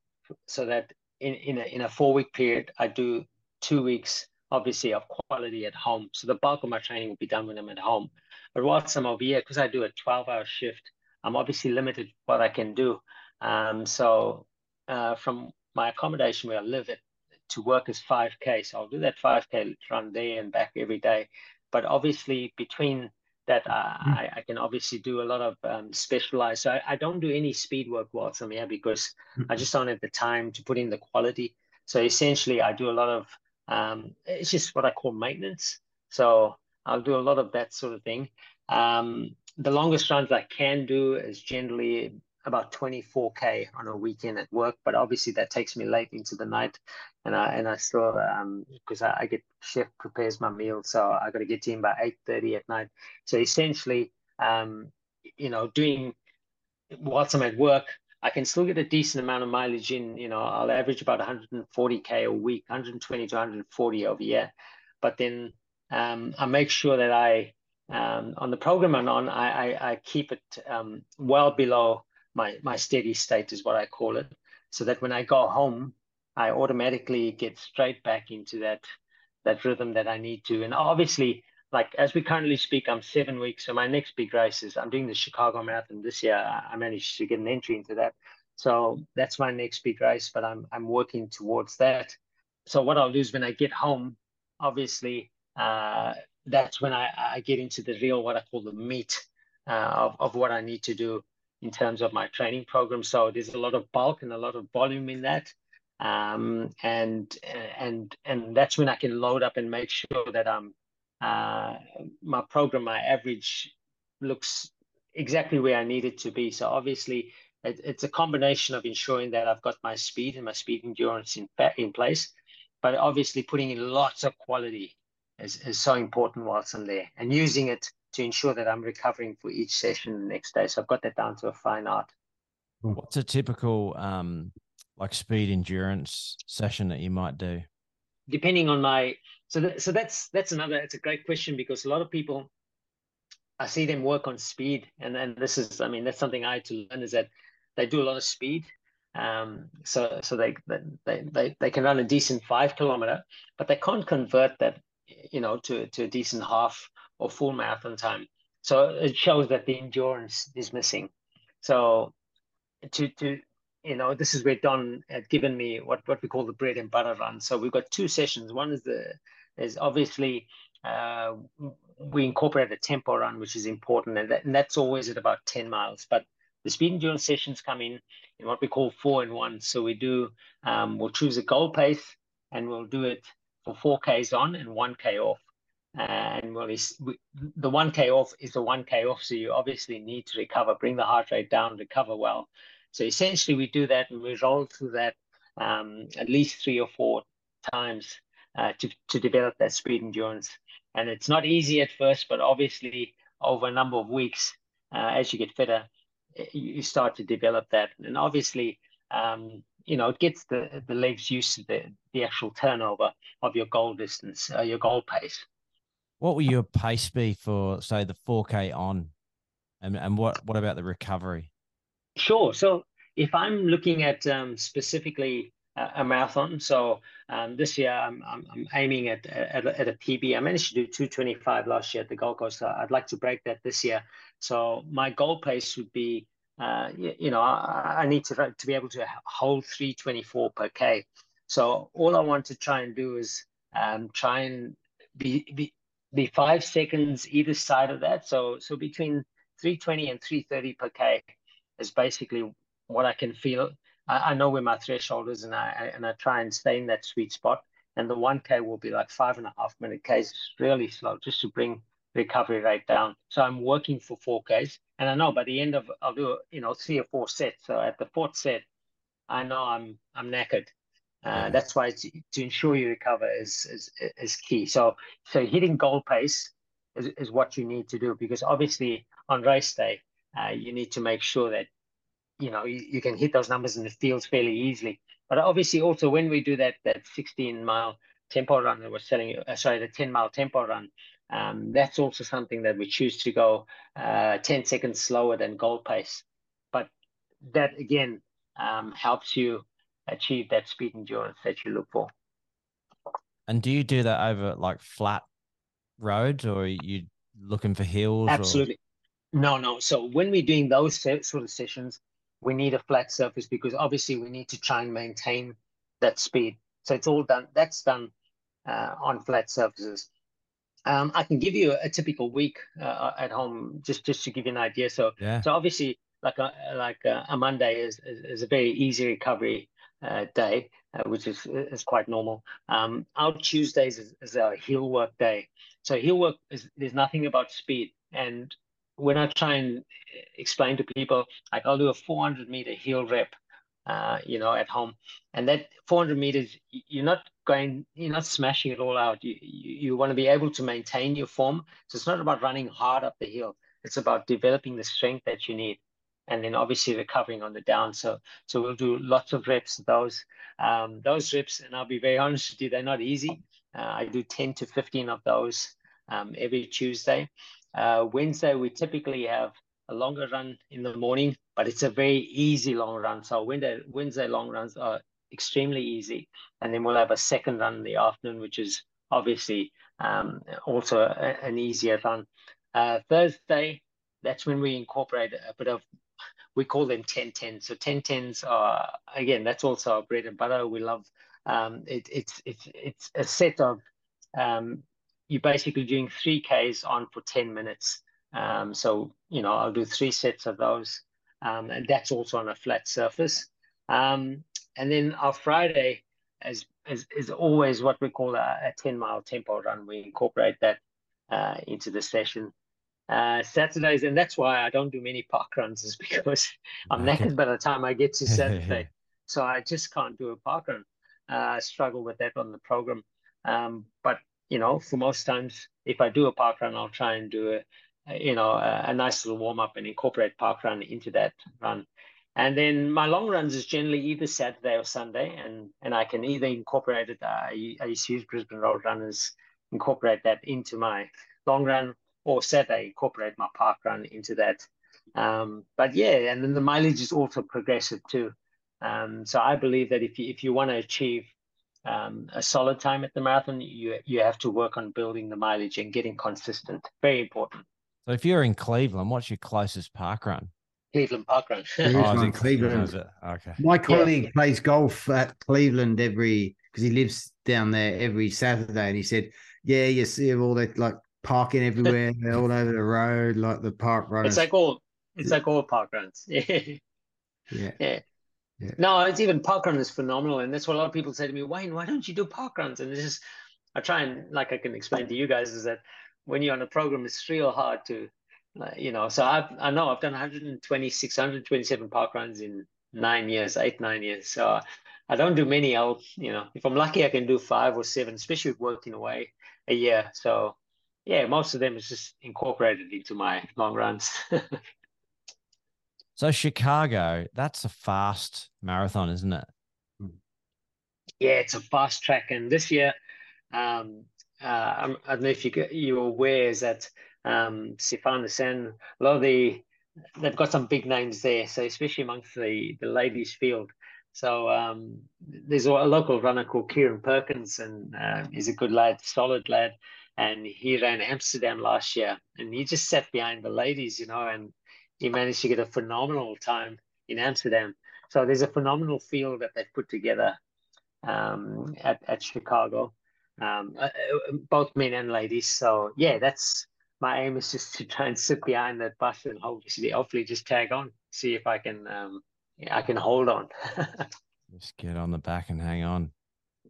[0.47, 3.25] so that in in a in a four week period, I do
[3.61, 6.09] two weeks obviously of quality at home.
[6.13, 8.11] So the bulk of my training will be done when I'm at home.
[8.55, 10.83] But whilst I'm over here, because I do a 12 hour shift,
[11.25, 13.01] I'm obviously limited what I can do.
[13.41, 14.47] Um, so
[14.87, 17.01] uh, from my accommodation where I live it
[17.51, 18.65] to work is 5k.
[18.65, 21.29] So I'll do that 5k run there and back every day
[21.71, 23.11] but obviously between
[23.47, 26.97] that uh, I, I can obviously do a lot of um, specialized so I, I
[26.97, 29.15] don't do any speed work whilst I'm here because
[29.49, 31.57] I just don't have the time to put in the quality.
[31.87, 33.27] So essentially I do a lot of
[33.69, 35.79] um, it's just what I call maintenance.
[36.11, 36.57] So
[36.87, 38.29] I'll do a lot of that sort of thing.
[38.69, 42.13] Um, the longest runs I can do is generally
[42.49, 46.47] about 24k on a weekend at work but obviously that takes me late into the
[46.47, 46.79] night
[47.25, 51.11] and I and I still um because I, I get chef prepares my meal, so
[51.11, 52.89] I got to get in by eight thirty at night.
[53.27, 54.91] So essentially, um,
[55.37, 56.15] you know, doing
[56.99, 57.85] whilst I'm at work,
[58.23, 60.17] I can still get a decent amount of mileage in.
[60.17, 64.53] You know, I'll average about 140k a week, 120 to 140 over year.
[65.03, 65.53] But then
[65.91, 67.53] um, I make sure that I
[67.91, 72.57] um, on the program I'm on, I I, I keep it um, well below my
[72.63, 74.27] my steady state is what I call it,
[74.71, 75.95] so that when I go home.
[76.39, 78.85] I automatically get straight back into that
[79.45, 80.63] that rhythm that I need to.
[80.63, 83.67] And obviously, like as we currently speak, I'm seven weeks.
[83.67, 86.37] So my next big race is I'm doing the Chicago Marathon this year.
[86.37, 88.15] I managed to get an entry into that.
[88.55, 92.15] So that's my next big race, but I'm I'm working towards that.
[92.67, 94.17] So what I'll do is when I get home,
[94.61, 96.15] obviously, uh,
[96.47, 99.27] that's when I, I get into the real what I call the meat
[99.69, 99.73] uh,
[100.05, 101.25] of, of what I need to do
[101.63, 103.03] in terms of my training program.
[103.03, 105.53] So there's a lot of bulk and a lot of volume in that
[106.01, 107.37] um, and
[107.79, 110.75] and and that's when I can load up and make sure that um
[111.21, 111.75] uh,
[112.23, 113.75] my program, my average
[114.21, 114.71] looks
[115.15, 116.53] exactly where I need it to be.
[116.53, 117.33] So obviously,
[117.65, 121.37] it, it's a combination of ensuring that I've got my speed and my speed endurance
[121.37, 122.33] in in place,
[122.81, 124.95] but obviously putting in lots of quality
[125.41, 129.37] is, is so important whilst I'm there, and using it to ensure that I'm recovering
[129.41, 130.67] for each session the next day.
[130.67, 132.11] So I've got that down to a fine art.
[132.83, 134.53] What's a typical um
[134.97, 137.63] like speed endurance session that you might do?
[138.29, 139.15] depending on my
[139.49, 142.51] so that, so that's that's another it's a great question because a lot of people
[143.59, 146.55] I see them work on speed and and this is I mean that's something I
[146.55, 147.29] had to learn is that
[147.77, 148.67] they do a lot of speed
[149.15, 150.55] um so so they
[151.07, 153.23] they they, they can run a decent five kilometer
[153.57, 154.81] but they can't convert that
[155.31, 158.27] you know to to a decent half or full marathon time
[158.63, 161.09] so it shows that the endurance is missing
[161.61, 162.13] so
[162.93, 163.39] to to
[163.85, 166.77] you know, this is where Don had given me what, what we call the bread
[166.77, 167.41] and butter run.
[167.41, 168.53] So we've got two sessions.
[168.53, 169.15] One is the
[169.57, 170.47] is obviously
[170.85, 171.35] uh,
[171.99, 175.39] we incorporate a tempo run, which is important, and, that, and that's always at about
[175.47, 176.07] 10 miles.
[176.09, 176.25] But
[176.65, 178.01] the speed endurance sessions come in
[178.39, 179.61] in what we call four and one.
[179.61, 180.31] So we do
[180.65, 182.05] um, we'll choose a goal pace
[182.53, 183.25] and we'll do it
[183.65, 185.39] for four Ks on and one K off.
[185.95, 187.19] And well, we,
[187.57, 189.23] the one K off is the one K off.
[189.23, 192.49] So you obviously need to recover, bring the heart rate down, recover well.
[192.93, 195.15] So essentially, we do that and we roll through that
[195.57, 197.23] um, at least three or four
[197.73, 198.21] times
[198.57, 200.51] uh, to, to develop that speed endurance.
[200.95, 204.55] And it's not easy at first, but obviously, over a number of weeks,
[204.95, 205.85] uh, as you get fitter,
[206.53, 207.91] you start to develop that.
[208.03, 208.79] And obviously,
[209.11, 211.83] um, you know, it gets the, the legs used to the,
[212.13, 213.13] the actual turnover
[213.43, 215.45] of your goal distance, uh, your goal pace.
[216.19, 219.11] What will your pace be for, say, the 4K on?
[219.81, 221.53] And, and what, what about the recovery?
[222.17, 222.53] Sure.
[222.53, 222.85] So
[223.17, 225.53] if I'm looking at um, specifically
[225.95, 226.61] a marathon.
[226.61, 230.37] So um, this year I'm, I'm, I'm aiming at, at, at a PB.
[230.37, 232.63] I managed to do 225 last year at the Gold Coast.
[232.63, 234.03] I'd like to break that this year.
[234.39, 236.27] So my goal pace would be,
[236.61, 240.69] uh, you, you, know, I, I, need to to be able to hold 324 per
[240.71, 241.05] k.
[241.47, 243.45] So all I want to try and do is
[243.81, 244.77] um, try and
[245.17, 245.73] be, be
[246.15, 248.27] be five seconds either side of that.
[248.27, 249.25] So so between
[249.61, 251.23] 320 and 330 per k
[251.79, 252.53] is basically
[252.87, 253.71] what I can feel
[254.09, 256.87] I, I know where my threshold is, and I and I try and stay in
[256.87, 257.63] that sweet spot.
[257.97, 261.19] And the one k will be like five and a half minute k's, really slow,
[261.23, 261.83] just to bring
[262.15, 263.17] recovery rate down.
[263.29, 266.39] So I'm working for four k's, and I know by the end of I'll do
[266.51, 267.67] you know three or four sets.
[267.67, 268.63] So at the fourth set,
[269.29, 270.67] I know I'm I'm knackered.
[271.25, 274.67] Uh, that's why to, to ensure you recover is, is is key.
[274.67, 276.53] So so hitting goal pace
[276.97, 280.01] is, is what you need to do because obviously on race day
[280.39, 281.67] uh, you need to make sure that
[282.39, 285.01] you know you, you, can hit those numbers in the fields fairly easily.
[285.29, 287.97] But obviously, also when we do that that 16 mile
[288.31, 290.89] tempo run that we're selling, uh, sorry, the 10 mile tempo run,
[291.31, 293.67] um, that's also something that we choose to go
[293.97, 296.23] uh, 10 seconds slower than goal pace.
[296.73, 296.89] But
[297.53, 298.21] that again
[298.59, 299.65] um, helps you
[300.11, 302.09] achieve that speed endurance that you look for.
[303.47, 305.23] And do you do that over like flat
[305.99, 307.05] roads, or are you
[307.41, 308.29] looking for hills?
[308.31, 308.79] Absolutely.
[309.35, 309.41] Or...
[309.41, 309.79] No, no.
[309.79, 312.01] So when we're doing those sort of sessions,
[312.41, 315.55] we need a flat surface because obviously we need to try and maintain
[316.01, 316.59] that speed.
[316.85, 317.49] So it's all done.
[317.55, 318.11] That's done
[318.67, 320.09] uh, on flat surfaces.
[320.85, 324.47] Um, I can give you a, typical week uh, at home just just to give
[324.47, 324.89] you an idea.
[324.91, 325.41] So yeah.
[325.41, 329.69] so obviously like a like a, a Monday is, is, is a very easy recovery
[329.77, 329.78] uh,
[330.35, 332.45] day, uh, which is is quite normal.
[332.69, 335.49] Um, our Tuesdays is, is a heel work day.
[335.83, 338.55] So heel work is there's nothing about speed, and
[338.99, 339.85] when I try and
[340.37, 343.29] explain to people, like I'll do a 400 meter heel rep,
[343.87, 344.95] uh, you know, at home,
[345.35, 349.23] and that 400 meters, you're not going, you're not smashing it all out.
[349.23, 351.65] You you, you want to be able to maintain your form.
[351.87, 353.57] So it's not about running hard up the hill.
[353.85, 355.79] It's about developing the strength that you need,
[356.29, 357.95] and then obviously recovering on the down.
[357.95, 359.79] So so we'll do lots of reps.
[359.79, 360.25] of Those
[360.59, 363.43] um, those reps, and I'll be very honest with you, they're not easy.
[363.77, 365.75] Uh, I do 10 to 15 of those
[366.09, 367.29] um, every Tuesday.
[367.77, 369.53] Uh, Wednesday, we typically have
[369.89, 373.23] a longer run in the morning, but it's a very easy long run.
[373.23, 375.01] So Wednesday, Wednesday long runs are
[375.33, 376.29] extremely easy.
[376.61, 381.01] And then we'll have a second run in the afternoon, which is obviously um, also
[381.01, 382.27] a, an easier run.
[382.75, 383.83] Uh, Thursday,
[384.23, 385.83] that's when we incorporate a bit of,
[386.59, 387.61] we call them 10 10.
[387.61, 390.67] So 10 10s are, again, that's also our bread and butter.
[390.67, 391.07] We love
[391.47, 393.81] um, it, it's, it's, it's a set of
[394.37, 394.83] um,
[395.29, 398.03] you're basically doing three Ks on for 10 minutes.
[398.35, 401.01] Um, so, you know, I'll do three sets of those.
[401.43, 403.47] Um, and that's also on a flat surface.
[403.89, 404.43] Um,
[404.77, 406.03] and then our Friday
[406.45, 409.87] is, is, is always what we call a, a 10 mile tempo run.
[409.87, 410.79] We incorporate that
[411.31, 412.53] uh, into the session.
[413.09, 416.47] Uh, Saturdays, and that's why I don't do many park runs, is because
[416.91, 418.89] I'm knackered by the time I get to Saturday.
[419.27, 420.85] so I just can't do a park run.
[421.31, 423.03] Uh, I struggle with that on the program.
[423.45, 424.19] Um, but
[424.51, 427.61] you know, for most times, if I do a park run, I'll try and do
[428.09, 431.35] a, you know, a, a nice little warm up and incorporate park run into that
[431.61, 431.87] run.
[432.37, 436.25] And then my long runs is generally either Saturday or Sunday, and and I can
[436.25, 437.19] either incorporate it.
[437.23, 439.33] I, I used to use Brisbane Road Runners,
[439.73, 441.11] incorporate that into my
[441.47, 441.95] long run,
[442.29, 444.61] or Saturday incorporate my park run into that.
[445.15, 448.33] Um, but yeah, and then the mileage is also progressive too.
[448.83, 451.25] Um, so I believe that if you if you want to achieve
[451.87, 455.37] um, a solid time at the marathon, you you have to work on building the
[455.37, 456.87] mileage and getting consistent.
[457.01, 457.65] Very important.
[458.07, 460.49] So if you're in Cleveland, what's your closest park run?
[460.93, 461.65] Cleveland Park Run.
[461.79, 463.05] oh, in Cleveland.
[463.27, 463.53] Okay.
[463.59, 464.31] My colleague yeah.
[464.35, 469.31] plays golf at Cleveland every because he lives down there every Saturday, and he said,
[469.65, 470.95] "Yeah, you see all that like
[471.29, 474.83] parking everywhere, all over the road, like the park runs." It's like all
[475.17, 476.25] it's like all park runs.
[476.29, 476.61] yeah.
[477.51, 478.01] Yeah.
[478.61, 478.73] Yeah.
[478.77, 481.33] No, it's even parkrun is phenomenal, and that's what a lot of people say to
[481.33, 481.43] me.
[481.43, 482.81] Wayne, why don't you do parkruns?
[482.81, 483.21] And this is,
[483.75, 485.81] I try and like I can explain to you guys is that
[486.25, 488.09] when you're on a program, it's real hard to,
[488.77, 489.09] you know.
[489.09, 494.29] So I've I know I've done 126, 127 parkruns in nine years, eight nine years.
[494.29, 494.61] So
[495.09, 495.77] I don't do many.
[495.77, 498.93] I'll you know if I'm lucky, I can do five or seven, especially with working
[498.93, 499.33] away
[499.69, 500.11] a year.
[500.15, 500.57] So
[501.09, 504.11] yeah, most of them is just incorporated into my long runs.
[506.15, 509.45] So Chicago, that's a fast marathon, isn't it?
[511.21, 512.93] Yeah, it's a fast track, and this year,
[513.55, 514.03] um,
[514.43, 516.91] uh, I don't know if you you're aware is that
[517.25, 519.63] um, Sifan Hassan, a lot of the
[520.21, 521.47] they've got some big names there.
[521.47, 523.71] So especially amongst the the ladies field,
[524.11, 528.99] So um, there's a local runner called Kieran Perkins, and uh, he's a good lad,
[529.03, 529.75] solid lad.
[530.19, 534.27] And he ran Amsterdam last year, and he just sat behind the ladies, you know,
[534.29, 534.53] and
[534.99, 537.77] he managed to get a phenomenal time in Amsterdam.
[538.11, 540.37] So there's a phenomenal field that they've put together
[541.07, 542.93] um, at at Chicago,
[543.41, 545.47] um, uh, uh, both men and ladies.
[545.47, 546.67] So yeah, that's
[547.01, 550.49] my aim is just to try and sit behind that bus and hopefully, hopefully just
[550.49, 552.23] tag on, see if I can um,
[552.71, 553.49] I can hold on.
[554.53, 556.11] Just get on the back and hang on.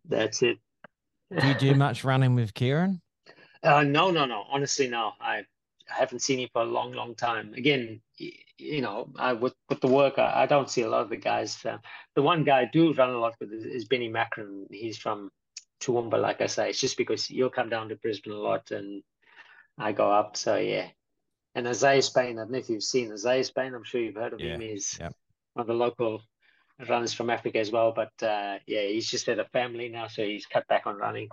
[0.04, 0.58] That's it.
[1.38, 3.00] Do you do much running with Kieran?
[3.62, 4.44] Uh, no, no, no.
[4.50, 5.12] Honestly, no.
[5.20, 5.44] I,
[5.90, 7.54] I haven't seen him for a long, long time.
[7.54, 11.10] Again, you know, I with with the work, I, I don't see a lot of
[11.10, 11.64] the guys.
[11.64, 11.78] Uh,
[12.14, 14.66] the one guy I do run a lot with is, is Benny Macron.
[14.70, 15.30] He's from
[15.80, 16.70] Toowoomba, like I say.
[16.70, 19.02] It's just because he'll come down to Brisbane a lot, and
[19.78, 20.36] I go up.
[20.36, 20.88] So yeah.
[21.54, 23.74] And Isaiah Spain, I don't know if you've seen Isaiah Spain.
[23.74, 24.60] I'm sure you've heard of Yeah, him.
[24.60, 25.14] He's yep.
[25.54, 26.22] one of the local
[26.88, 27.92] runners from Africa as well.
[27.92, 31.28] But uh, yeah, he's just had a family now, so he's cut back on running.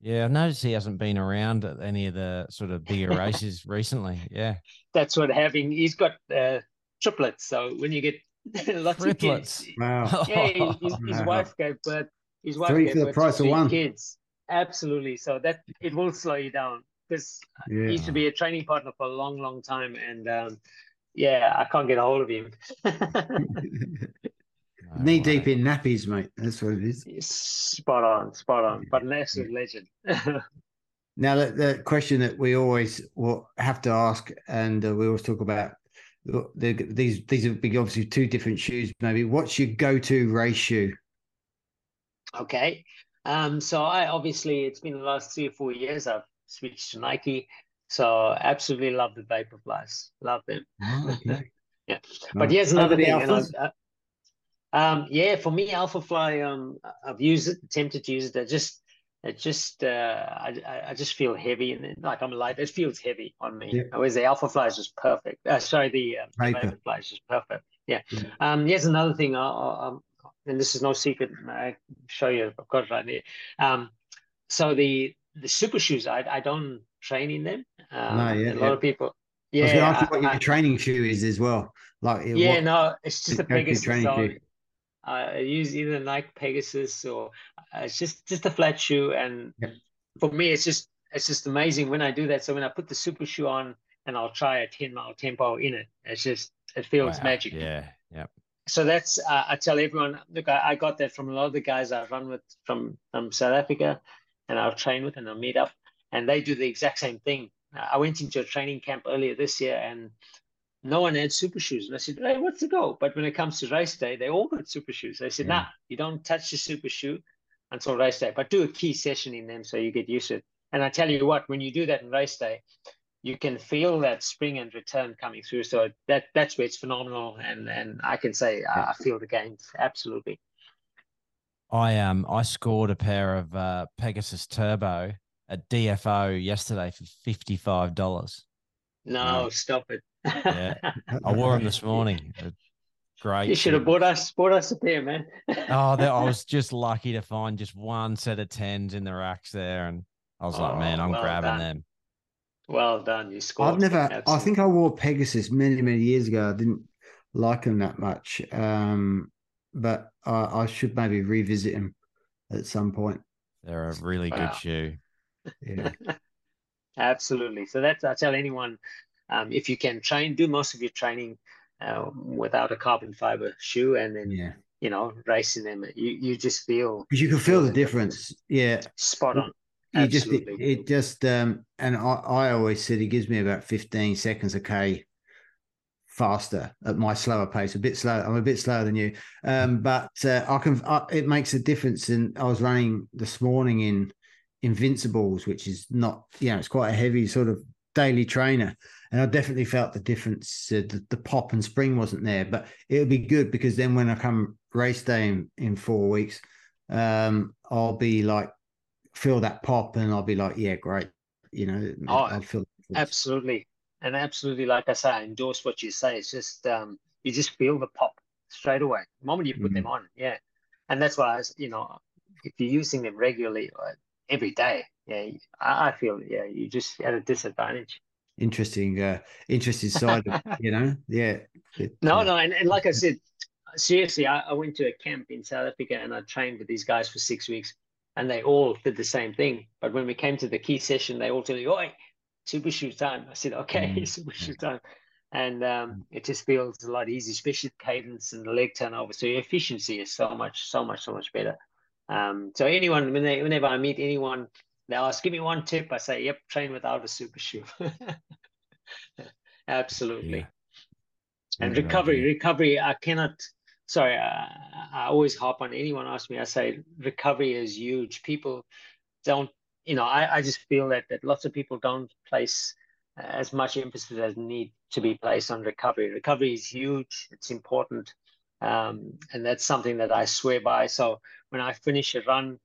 [0.00, 3.64] Yeah, I've noticed he hasn't been around at any of the sort of bigger races
[3.66, 4.18] recently.
[4.30, 4.56] Yeah.
[4.94, 5.70] That's what having.
[5.70, 6.60] He's got uh,
[7.02, 8.14] triplets, so when you get
[8.68, 9.60] lots Triplets.
[9.60, 10.24] of kids, Wow.
[10.28, 11.24] yeah, he- his, his Wow.
[11.26, 12.06] wife gave birth.
[12.42, 13.68] His wife Three gave for the birth price to of three one.
[13.68, 14.16] kids.
[14.50, 15.16] Absolutely.
[15.18, 17.38] So that it will slow you down because
[17.68, 20.60] he used to be a training partner for a long, long time, and um,
[21.14, 22.50] yeah, I can't get a hold of him.
[24.96, 25.22] No Knee way.
[25.22, 26.30] deep in nappies, mate.
[26.36, 27.04] That's what it is.
[27.24, 28.86] spot on, spot on.
[28.90, 29.86] But an absolute legend.
[31.16, 35.20] Now, the, the question that we always will have to ask, and uh, we always
[35.20, 35.72] talk about
[36.24, 38.90] the, the, these these are big, obviously two different shoes.
[39.00, 40.94] Maybe what's your go-to race shoe?
[42.38, 42.84] Okay.
[43.26, 47.00] Um, so I obviously it's been the last three or four years I've switched to
[47.00, 47.48] Nike.
[47.88, 50.10] So absolutely love the Vaporflies.
[50.22, 50.64] Love them.
[50.82, 51.50] Oh, okay.
[51.86, 51.98] Yeah.
[52.34, 52.40] No.
[52.40, 53.20] But here's another the thing.
[53.22, 53.52] And I, Alphas?
[53.60, 53.70] I-
[54.72, 58.36] um, yeah, for me, Alpha Fly, um, I've used it, attempted to use it.
[58.40, 58.80] I just,
[59.22, 62.58] it just, uh, I, I- I just feel heavy and like I'm light.
[62.58, 63.70] It feels heavy on me.
[63.72, 63.82] Yeah.
[63.92, 65.46] Whereas the Alpha Fly is just perfect.
[65.46, 66.26] Uh, sorry, the, uh.
[66.38, 67.64] Vapor Fly is just perfect.
[67.86, 68.00] Yeah.
[68.10, 68.22] Yeah.
[68.40, 69.34] Um, here's another thing.
[69.36, 69.96] I, I,
[70.46, 71.30] and this is no secret.
[71.48, 72.52] I show you.
[72.58, 73.20] I've got it right here.
[73.58, 73.90] Um,
[74.48, 77.64] so the the super shoes, I I don't train in them.
[77.92, 78.72] Um, No, yeah, a lot yeah.
[78.72, 79.06] of people.
[79.06, 81.38] I was going to Yeah, ask you what I- your I- training shoe is as
[81.38, 81.72] well.
[82.02, 83.84] Like, yeah, what, no, it's just the biggest.
[83.84, 84.38] Training shoe?
[85.04, 87.30] I use either Nike Pegasus or
[87.74, 89.12] uh, it's just just a flat shoe.
[89.12, 89.72] And Yep.
[90.20, 92.44] for me, it's just it's just amazing when I do that.
[92.44, 93.74] So when I put the super shoe on
[94.06, 97.24] and I'll try a 10 mile tempo in it, it's just it feels Wow.
[97.24, 97.52] magic.
[97.52, 97.88] Yeah.
[98.12, 98.26] Yeah.
[98.68, 101.52] So that's uh, I tell everyone, look, I, I got that from a lot of
[101.52, 104.00] the guys I run with from from South Africa,
[104.48, 105.72] and I'll train with and I'll meet up,
[106.12, 107.50] and they do the exact same thing.
[107.72, 110.10] I went into a training camp earlier this year, and
[110.82, 113.32] no one had super shoes, and I said, "Hey, what's the go?" But when it
[113.32, 115.18] comes to race day, they all got super shoes.
[115.18, 115.54] They said, Yeah.
[115.60, 117.22] "Nah, you don't touch the super shoe
[117.70, 120.36] until race day, but do a key session in them so you get used to
[120.36, 122.62] it." And I tell you what, when you do that in race day,
[123.22, 125.64] you can feel that spring and return coming through.
[125.64, 129.26] So that that's where it's phenomenal, and and I can say I I feel the
[129.26, 130.40] gains absolutely.
[131.70, 135.12] I um I scored a pair of uh, Pegasus Turbo
[135.48, 138.44] at DFO yesterday for fifty five dollars.
[139.04, 139.48] No, Wow.
[139.50, 140.02] stop it.
[140.24, 140.74] Yeah.
[141.24, 142.34] I wore them this morning.
[143.20, 143.48] Great.
[143.48, 145.26] You should have bought us bought us a pair, man.
[145.48, 149.14] Oh, that, I was just lucky to find just one set of tens in the
[149.14, 150.04] racks there, and
[150.40, 151.58] I was like, man, Oh, I'm well grabbing done.
[151.58, 151.84] them.
[152.68, 153.30] well done.
[153.30, 153.74] You scored.
[153.74, 154.22] I've never.
[154.26, 156.48] I think I wore Pegasus many many years ago.
[156.50, 156.82] I didn't
[157.34, 159.30] like them that much, um,
[159.74, 161.94] but I, I should maybe revisit them
[162.50, 163.20] at some point.
[163.64, 164.46] They're a really Wow.
[164.48, 164.96] good shoe.
[165.62, 165.90] Yeah,
[166.96, 167.66] Absolutely.
[167.66, 168.78] So that's I tell anyone,
[169.30, 171.38] um, if you can train, do most of your training
[171.80, 176.36] uh, without a carbon fiber shoe, and then yeah, you know racing them, you you
[176.36, 178.34] just feel because you can feel the difference.
[178.48, 179.52] Yeah, spot on.
[179.92, 180.72] you just it, Absolutely.
[180.72, 184.60] it just um, and I, I always said it gives me about fifteen seconds a
[184.60, 185.04] k
[186.10, 187.74] faster at my slower pace.
[187.76, 188.20] A bit slow.
[188.20, 189.12] I'm a bit slower than you,
[189.44, 190.82] um, but uh, I can.
[190.84, 192.08] I, it makes a difference.
[192.08, 194.12] And I was running this morning in
[194.62, 197.62] Invincibles, which is not, you know, it's quite a heavy sort of
[197.94, 198.76] daily trainer.
[199.12, 200.70] And I definitely felt the difference.
[200.70, 204.08] Uh, the, the pop and spring wasn't there, but it'll be good because then when
[204.08, 206.40] I come race day in, in four weeks,
[206.88, 208.50] um, I'll be like,
[209.14, 211.08] feel that pop and I'll be like, yeah, great.
[211.50, 212.64] You know, Oh, I'll feel.
[212.94, 213.66] Absolutely.
[214.02, 216.16] And absolutely, like I say, I endorse what you say.
[216.16, 218.12] It's just um, you just feel the pop
[218.48, 220.08] straight away the moment you put them on.
[220.16, 220.36] Yeah.
[220.88, 221.98] And that's why I, you know,
[222.44, 223.92] if you're using them regularly uh,
[224.28, 225.26] every day, yeah,
[225.60, 228.00] I, I feel yeah, you just at a disadvantage.
[228.40, 229.18] Interesting, uh,
[229.48, 231.38] interesting side of, you know, yeah.
[231.76, 233.18] It, No, no, and, and like I said,
[233.76, 236.84] seriously, I, I went to a camp in South Africa and I trained with these
[236.84, 237.74] guys for six weeks,
[238.16, 239.66] and they all did the same thing.
[239.80, 241.92] But when we came to the key session, they all told me, "Oi,
[242.44, 244.80] super shoe time." I said, "Okay, Mm, super shoe time."
[245.32, 249.12] And um, it just feels a lot easier, especially cadence and the leg turnover.
[249.12, 251.56] So your efficiency is so much, so much, so much better.
[252.08, 254.48] Um, so anyone, when they, whenever I meet anyone,
[254.90, 257.64] they ask, "Give me one tip." I say, "Yep, train without a super shoe."
[259.68, 260.38] Absolutely.
[260.40, 260.46] Yeah.
[261.60, 263.40] And Good recovery, recovery, I cannot.
[263.86, 264.48] Sorry, I,
[264.92, 266.38] I always harp on anyone asks me.
[266.38, 268.22] I say recovery is huge.
[268.22, 268.64] People
[269.24, 269.50] don't,
[269.84, 272.74] you know, I, I just feel that that lots of people don't place
[273.16, 276.10] as much emphasis as need to be placed on recovery.
[276.10, 277.28] Recovery is huge.
[277.30, 278.14] It's important,
[278.62, 280.86] um, and that's something that I swear by.
[280.86, 281.20] So
[281.50, 282.58] when I finish a run,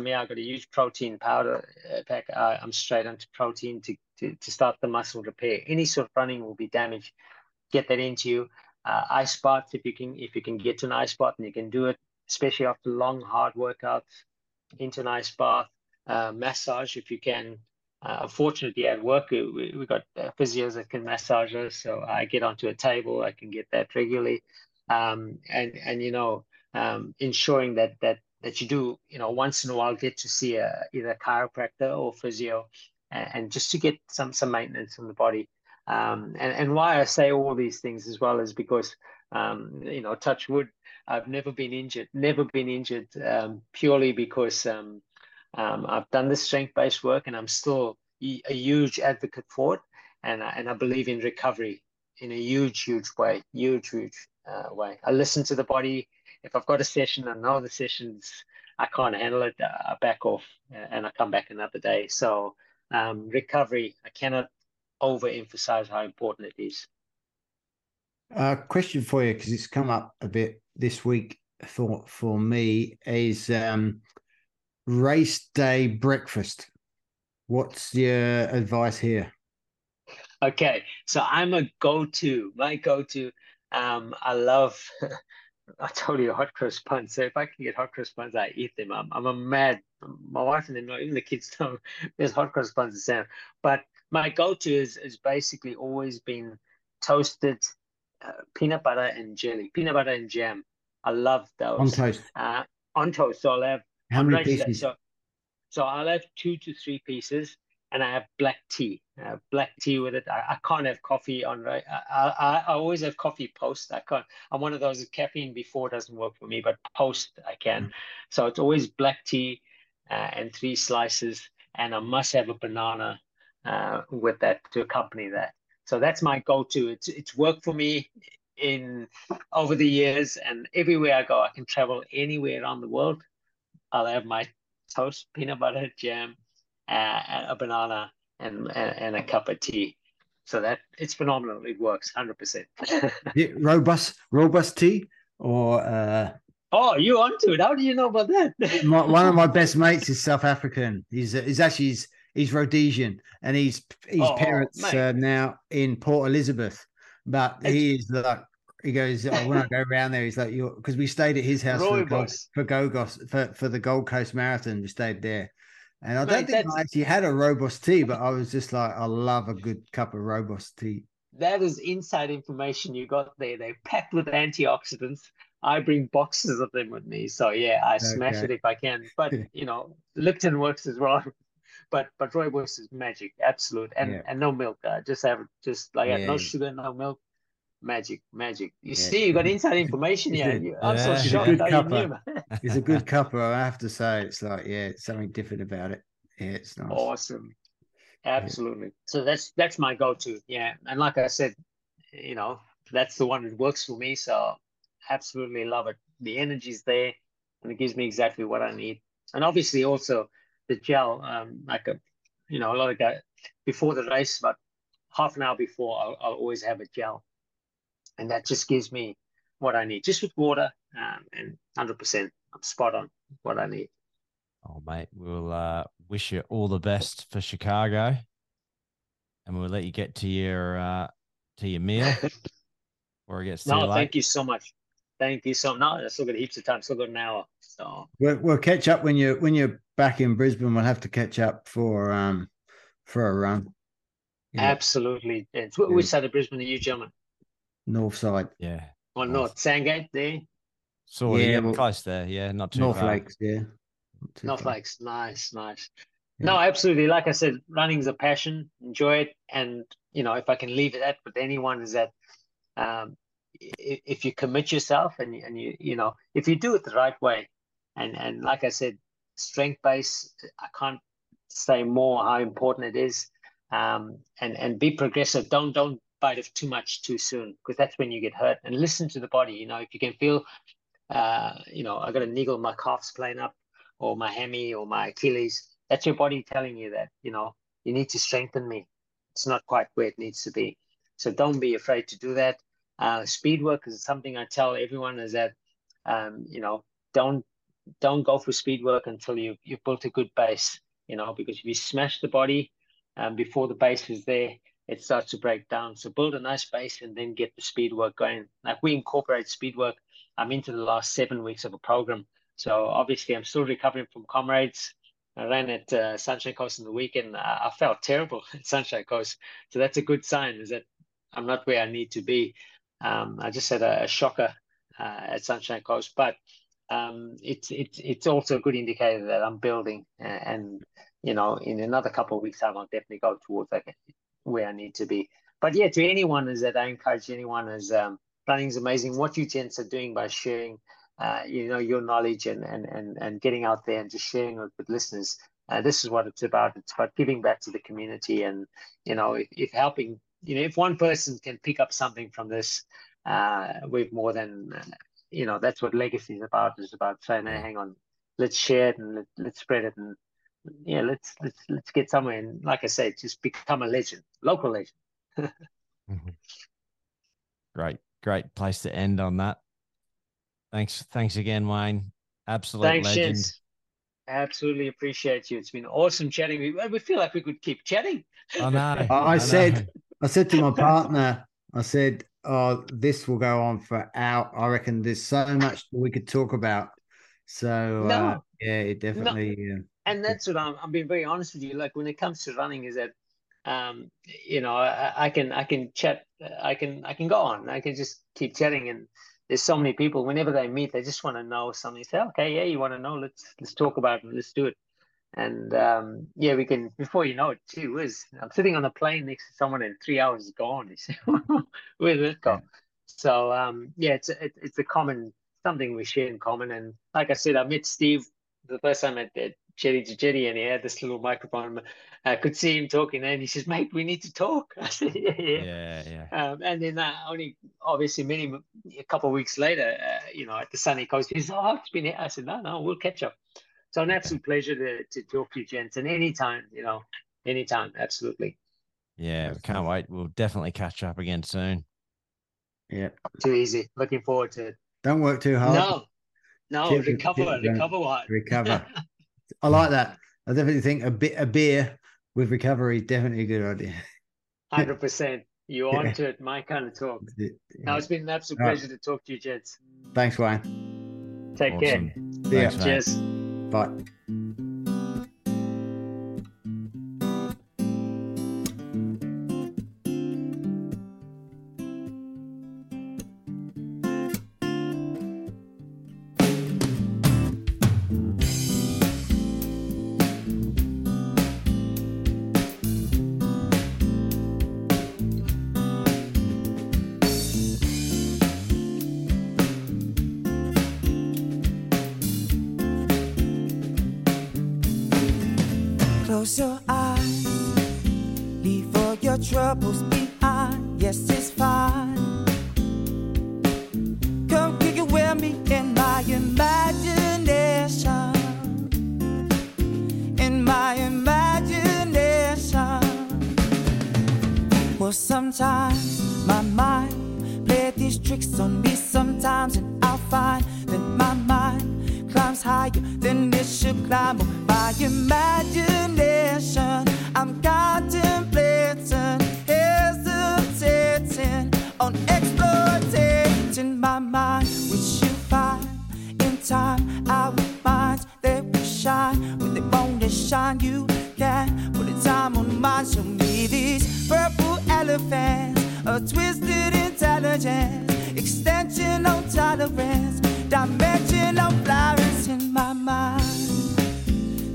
[0.00, 2.24] me, I've got a huge protein powder uh, pack.
[2.34, 5.60] I, I'm straight onto protein to, to to start the muscle repair.
[5.66, 7.12] Any sort of running will be damaged.
[7.72, 8.48] Get that into you.
[8.84, 11.46] Uh, ice baths, if you can, if you can get to an ice bath and
[11.46, 11.98] you can do it,
[12.28, 14.24] especially after long hard workouts,
[14.78, 15.66] into an ice bath.
[16.06, 17.58] Uh, massage, if you can.
[18.02, 22.04] Uh, unfortunately, at work, we, we we got uh, physios that can massage us, so
[22.06, 23.22] I get onto a table.
[23.22, 24.42] I can get that regularly,
[24.90, 26.44] um, and and you know,
[26.74, 30.28] um, ensuring that that that you do, you know, once in a while get to
[30.28, 32.68] see a either a chiropractor or physio,
[33.10, 35.48] and, and just to get some some maintenance on the body.
[35.86, 38.94] Um, and and why I say all these things as well is because
[39.34, 40.68] um, you know, touch wood,
[41.06, 45.02] I've never been injured, never been injured, um, purely because um,
[45.54, 49.80] um, I've done this strength-based work, and I'm still a huge advocate for it,
[50.22, 51.82] and and I believe in recovery
[52.20, 54.98] in a huge, huge way, huge, huge uh, way.
[55.04, 56.08] I listen to the body.
[56.44, 58.44] If I've got a session, I know the sessions
[58.78, 62.06] I can't handle it, I back off and I come back another day.
[62.08, 62.54] So
[62.92, 64.48] um, recovery, I cannot
[65.02, 66.86] overemphasize how important it is.
[68.36, 72.98] Uh, question for you because it's come up a bit this week for for me
[73.06, 74.00] is um,
[74.86, 76.70] race day breakfast.
[77.46, 79.32] What's your advice here?
[80.42, 82.52] Okay, so I'm a go-to.
[82.54, 83.30] My go-to.
[83.72, 84.78] Um, I love.
[85.80, 87.14] I told you hot cross buns.
[87.14, 88.92] So if I can get hot cross buns, I eat them.
[88.92, 89.80] I'm, I'm a mad.
[90.30, 91.78] My wife and them, know, even the kids know
[92.18, 93.26] there's hot cross buns in Sam.
[93.62, 96.58] But my go-to is is basically always been
[97.02, 97.62] toasted
[98.24, 100.64] uh, peanut butter and jelly, peanut butter and jam.
[101.02, 102.22] I love those On toast.
[102.36, 103.42] uh, on toast.
[103.42, 104.80] So I'll have How many pieces?
[104.80, 104.94] So,
[105.70, 107.56] so I'll have two to three pieces,
[107.94, 109.00] and I have black tea.
[109.18, 110.24] I have black tea with it.
[110.28, 111.62] I, I can't have coffee on.
[111.62, 111.80] ra-
[112.10, 113.92] I, I I always have coffee post.
[113.92, 114.26] I can't.
[114.50, 117.92] I'm one of those caffeine before doesn't work for me, but post I can.
[118.30, 119.62] So it's always black tea
[120.10, 123.20] uh, and three slices, and I must have a banana
[123.64, 125.54] uh, with that to accompany that.
[125.86, 126.88] So that's my go-to.
[126.88, 128.10] It's it's worked for me
[128.56, 129.06] in
[129.52, 133.22] over the years, and everywhere I go, I can travel anywhere around the world.
[133.92, 134.48] I'll have my
[134.96, 136.36] toast, peanut butter, jam,
[136.88, 138.10] uh, a banana,
[138.40, 139.96] and, and a cup of tea.
[140.46, 141.62] So that it's phenomenal.
[141.64, 142.66] It works hundred percent.
[143.34, 145.06] Is rooibos rooibos tea
[145.38, 146.32] or uh,
[146.76, 147.60] Oh, you onto it?
[147.60, 148.52] How do you know about that?
[148.84, 151.04] my, one of my best mates is South African.
[151.08, 156.28] He's he's actually he's, he's Rhodesian and he's his Oh, parents are now in Port
[156.28, 156.84] Elizabeth.
[157.26, 158.40] But he is like
[158.82, 161.44] he goes oh, when I go around there, he's like you because we stayed at
[161.44, 164.82] his house for, the Gold, for Gogos for, for the Gold Coast Marathon.
[164.82, 165.52] We stayed there.
[166.04, 168.72] And I don't Mate, think I actually had a rooibos tea, but I was just
[168.72, 171.04] like, I love a good cup of rooibos tea.
[171.34, 173.58] that is inside information you got there.
[173.58, 175.20] They're packed with antioxidants.
[175.62, 177.28] I bring boxes of them with me.
[177.28, 179.10] So yeah, I smash it if I can.
[179.16, 181.24] But you know, Lipton works as well.
[181.90, 184.22] But but rooibos is magic, absolute, and Yeah.
[184.26, 184.78] and no milk.
[184.84, 186.18] Uh, just have just like Yeah.
[186.22, 187.20] no sugar, no milk.
[187.84, 188.72] Magic, magic.
[188.80, 188.94] You Yeah.
[189.10, 190.52] see, you got inside information It's here.
[190.56, 191.14] a- You- I'm so yeah.
[191.16, 192.08] It's a shocked good how you knew.
[192.08, 192.44] man.
[192.62, 194.22] It's a good cup, I have to say.
[194.22, 196.02] It's like, yeah, it's something different about it.
[196.40, 196.88] Yeah, it's nice.
[196.90, 197.54] Awesome.
[198.24, 198.90] Absolutely.
[199.06, 200.40] So that's that's my go-to.
[200.48, 200.72] Yeah.
[200.86, 201.54] And like I said,
[202.12, 202.58] you know,
[202.90, 204.14] that's the one that works for me.
[204.14, 204.54] So
[205.10, 205.96] absolutely love it.
[206.20, 207.12] The energy's there
[207.62, 209.02] and it gives me exactly what I need.
[209.34, 210.30] And obviously also
[210.68, 212.00] the gel, um, like a
[212.48, 213.20] you know, a lot of guys
[213.66, 214.56] before the race, but
[215.10, 217.24] half an hour before, I'll, I'll always have a gel.
[218.18, 219.16] And that just gives me
[219.58, 222.30] what I need, just with water, um, and 100%.
[222.54, 223.10] I'm spot on
[223.42, 223.88] what I need.
[224.68, 228.16] Oh, mate, we'll uh, wish you all the best for Chicago,
[229.46, 231.08] and we'll let you get to your uh,
[231.58, 232.04] to your meal
[233.26, 233.94] before it gets too No, late.
[233.94, 234.72] thank you so much.
[235.18, 235.80] Thank you so much.
[235.80, 236.80] No, I still got heaps of time.
[236.82, 237.44] Still got an hour.
[237.60, 240.72] So We'll, we'll catch up when you when you're back in Brisbane.
[240.74, 242.48] We'll have to catch up for um
[243.04, 243.74] for a run.
[244.52, 245.46] Yeah, absolutely.
[245.52, 246.08] It's, which Yeah.
[246.08, 247.10] side of Brisbane are you, gentlemen?
[247.86, 248.48] North side.
[248.58, 248.84] Yeah,
[249.14, 249.34] or Nice.
[249.34, 250.40] North Sandgate there.
[251.06, 252.26] Sort of, Yeah, yeah, well, close there.
[252.26, 253.08] Yeah, not too North far.
[253.08, 253.60] Lakes, yeah.
[254.20, 254.72] Not too North far.
[254.74, 255.90] Lakes, nice, nice.
[256.38, 256.46] Yeah.
[256.46, 257.06] No, absolutely.
[257.06, 258.70] Like I said, running's a passion.
[258.82, 262.10] Enjoy it, and you know, if I can leave it at with anyone, is that
[262.76, 263.16] um,
[263.60, 266.94] if you commit yourself and you- and you you know, if you do it the
[266.94, 267.48] right way,
[267.96, 268.98] and and like I said,
[269.36, 270.32] strength base.
[270.58, 270.98] I can't
[271.48, 273.28] say more how important it is.
[273.70, 275.48] Um, and and be progressive.
[275.48, 278.56] Don't don't bite off too much too soon because that's when you get hurt.
[278.64, 279.52] And listen to the body.
[279.52, 280.42] You know, if you can feel,
[281.10, 283.54] uh, you know, I got a niggle, my calf's playing up,
[283.98, 285.54] or my hammy, or my Achilles.
[285.90, 288.86] That's your body telling you that you know you need to strengthen me.
[289.34, 290.78] It's not quite where it needs to be.
[291.16, 292.56] So don't be afraid to do that.
[292.98, 295.52] Uh, speed work is something I tell everyone is that
[296.06, 297.44] um, you know don't
[298.00, 300.80] don't go for speed work until you you've built a good base.
[301.06, 302.72] You know because if you smash the body
[303.18, 304.52] um, before the base is there,
[304.88, 305.96] it starts to break down.
[305.96, 308.46] So build a nice base and then get the speed work going.
[308.64, 309.96] Like we incorporate speed work.
[310.36, 312.26] I'm into the last seven weeks of a program.
[312.56, 314.94] So obviously I'm still recovering from comrades.
[315.36, 317.36] I ran at uh, Sunshine Coast in the weekend.
[317.36, 319.36] I, I felt terrible at Sunshine Coast.
[319.70, 320.84] So that's a good sign is that
[321.32, 322.54] I'm not where I need to be.
[323.00, 324.54] Um, I just had a, a shocker
[324.98, 326.36] uh, at Sunshine Coast, but
[326.90, 330.82] um, it's it's it's also a good indicator that I'm building, uh, and
[331.22, 333.86] you know, in another couple of weeks' time, I'll definitely go towards like
[334.44, 335.28] where I need to be.
[335.60, 339.16] But yeah, to anyone is that I encourage anyone is um, running is amazing.
[339.16, 340.78] What you gents are doing by sharing,
[341.18, 344.58] uh, you know, your knowledge and and and and getting out there and just sharing
[344.58, 345.38] it with listeners.
[345.70, 346.76] Uh, this is what it's about.
[346.76, 348.66] It's about giving back to the community, and
[349.04, 352.48] you know, if, if helping, you know, if one person can pick up something from
[352.48, 352.82] this,
[353.24, 354.84] uh, we've more than, uh,
[355.30, 356.72] you know, that's what legacy is about.
[356.78, 357.96] Is about saying, hey, hang on,
[358.36, 360.16] let's share it and let, let's spread it, and
[360.84, 362.38] yeah, let's let's let's get somewhere.
[362.38, 365.52] And like I said, just become a legend, local legend.
[366.10, 366.36] Mhm.
[367.74, 369.60] Great, great place to end on that.
[370.72, 372.12] Thanks, thanks again, Wayne.
[372.46, 373.34] Absolute Thanks, legend.
[373.36, 373.60] gents.
[374.26, 375.58] Absolutely appreciate you.
[375.58, 376.60] It's been awesome chatting.
[376.60, 378.24] We, we feel like we could keep chatting.
[378.58, 378.80] I know.
[378.98, 379.40] I, I know.
[379.44, 379.88] said,
[380.22, 384.52] I said to my partner, I said, "Oh, this will go on for out.
[384.56, 386.88] I reckon there's so much we could talk about."
[387.46, 389.56] So uh, yeah, it definitely.
[389.76, 391.74] uh, and that's what I'm, I'm being very honest with you.
[391.74, 393.12] Like when it comes to running, is that
[393.64, 394.10] um,
[394.46, 396.26] you know I, I can I can chat,
[396.62, 399.06] I can I can go on, I can just keep chatting, and
[399.48, 400.24] there's so many people.
[400.24, 402.04] Whenever they meet, they just want to know something.
[402.04, 403.14] Say, okay, yeah, you want to know?
[403.14, 404.32] Let's let's talk about it.
[404.32, 404.76] Let's do it.
[405.36, 406.90] And um, yeah, we can.
[406.96, 409.96] Before you know it, gee whiz, I'm sitting on a plane next to someone, and
[410.04, 410.88] three hours is gone.
[410.90, 411.16] You say,
[411.98, 412.60] where did it go?
[413.06, 415.32] So um, yeah, it's a, it, it's a common
[415.64, 416.70] something we share in common.
[416.70, 418.24] And like I said, I met Steve
[418.68, 421.80] the first time at, at Jetty to Jetty, and he had this little microphone.
[422.24, 425.14] I could see him talking, and he says, "Mate, we need to talk." I said,
[425.14, 426.02] "Yeah, yeah." Yeah,
[426.32, 426.50] yeah.
[426.52, 428.52] Um, and then uh, only obviously many
[428.98, 431.76] a couple of weeks later, uh, you know, at the sunny coast, he said, "Oh,
[431.76, 433.34] it's been." I said, "No, no, we'll catch up."
[433.90, 437.02] So an absolute pleasure to to talk to you, gents, and anytime, you know,
[437.46, 438.56] anytime, absolutely.
[439.16, 440.06] Yeah, we can't wait.
[440.08, 441.84] We'll definitely catch up again soon.
[442.90, 443.10] yeah.
[443.42, 443.88] Too easy.
[443.96, 444.76] Looking forward to it.
[445.04, 445.74] Don't work too hard.
[445.74, 446.04] No,
[446.70, 447.72] no, Keep recover, keep it going.
[447.74, 448.28] recover what?
[448.28, 448.86] Recover.
[449.62, 450.18] I like that.
[450.46, 451.98] I definitely think a bit a beer
[452.34, 453.94] with recovery is definitely a good idea.
[454.72, 455.44] Hundred percent.
[455.66, 455.98] You Yeah.
[455.98, 457.22] on to it, my kind of talk.
[457.38, 457.48] Yeah.
[457.78, 458.78] No, it's been an absolute All right.
[458.78, 459.78] pleasure to talk to you, gents.
[460.14, 461.54] Thanks, Wayne.
[461.56, 461.96] Take care.
[461.98, 462.42] Awesome.
[462.44, 462.70] See ya.
[462.70, 462.84] Thanks, mate.
[462.84, 463.14] Cheers.
[463.70, 464.43] Bye.
[499.82, 500.13] Your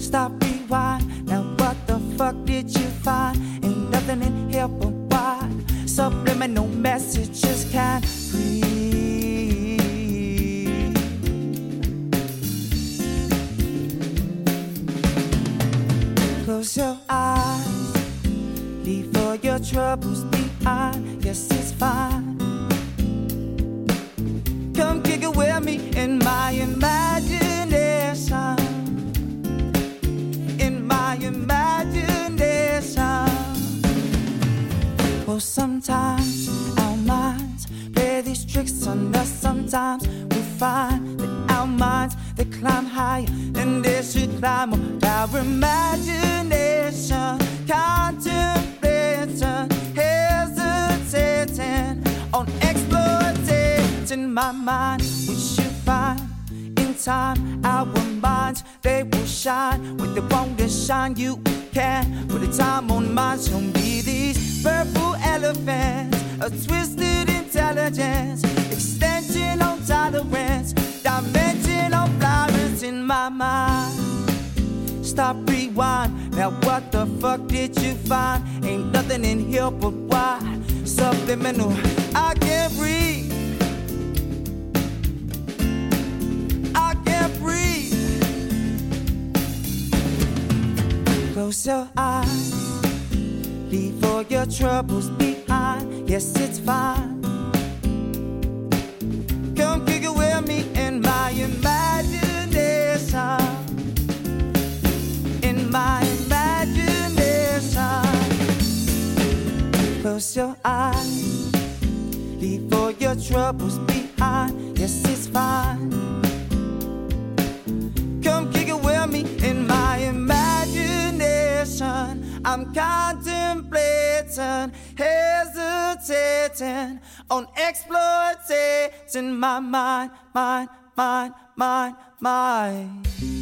[0.10, 1.28] Stop, rewind.
[1.28, 3.38] Now what the fuck did you find?
[3.64, 5.48] Ain't nothing in here but why?
[5.86, 8.04] Subliminal messages can't
[35.40, 36.50] Sometimes
[36.80, 39.30] our minds play these tricks on us.
[39.30, 43.26] Sometimes we find that our minds they climb higher
[43.56, 44.80] and they should climb up.
[45.04, 52.04] Our imagination, contemplation, hesitating
[52.34, 55.02] on exploiting my mind.
[55.02, 56.20] We should find
[56.78, 61.16] in time our minds they will shine when they want to shine.
[61.16, 61.42] You
[61.72, 63.40] can put a time on mine.
[63.40, 70.74] Show me these purple elephants, a twisted intelligence, extension on tolerance,
[71.04, 75.06] dimension on flowers in my mind.
[75.06, 76.32] Stop, rewind.
[76.36, 78.44] Now what the fuck did you find?
[78.66, 80.40] Ain't nothing in here but why?
[80.86, 81.74] Subliminal.
[82.16, 83.39] I can't breathe.
[91.40, 92.52] Close your eyes.
[93.72, 96.10] Leave all your troubles behind.
[96.10, 97.22] Yes, it's fine.
[99.56, 103.40] Come it with me in my imagination.
[105.42, 108.04] In my imagination.
[110.02, 111.54] Close your eyes.
[112.42, 114.78] Leave all your troubles behind.
[114.78, 115.90] Yes, it's fine.
[118.22, 119.69] Come it with me in
[121.60, 133.39] I'm contemplating, hesitating on exploiting my mind, mind, mind, mind, mind.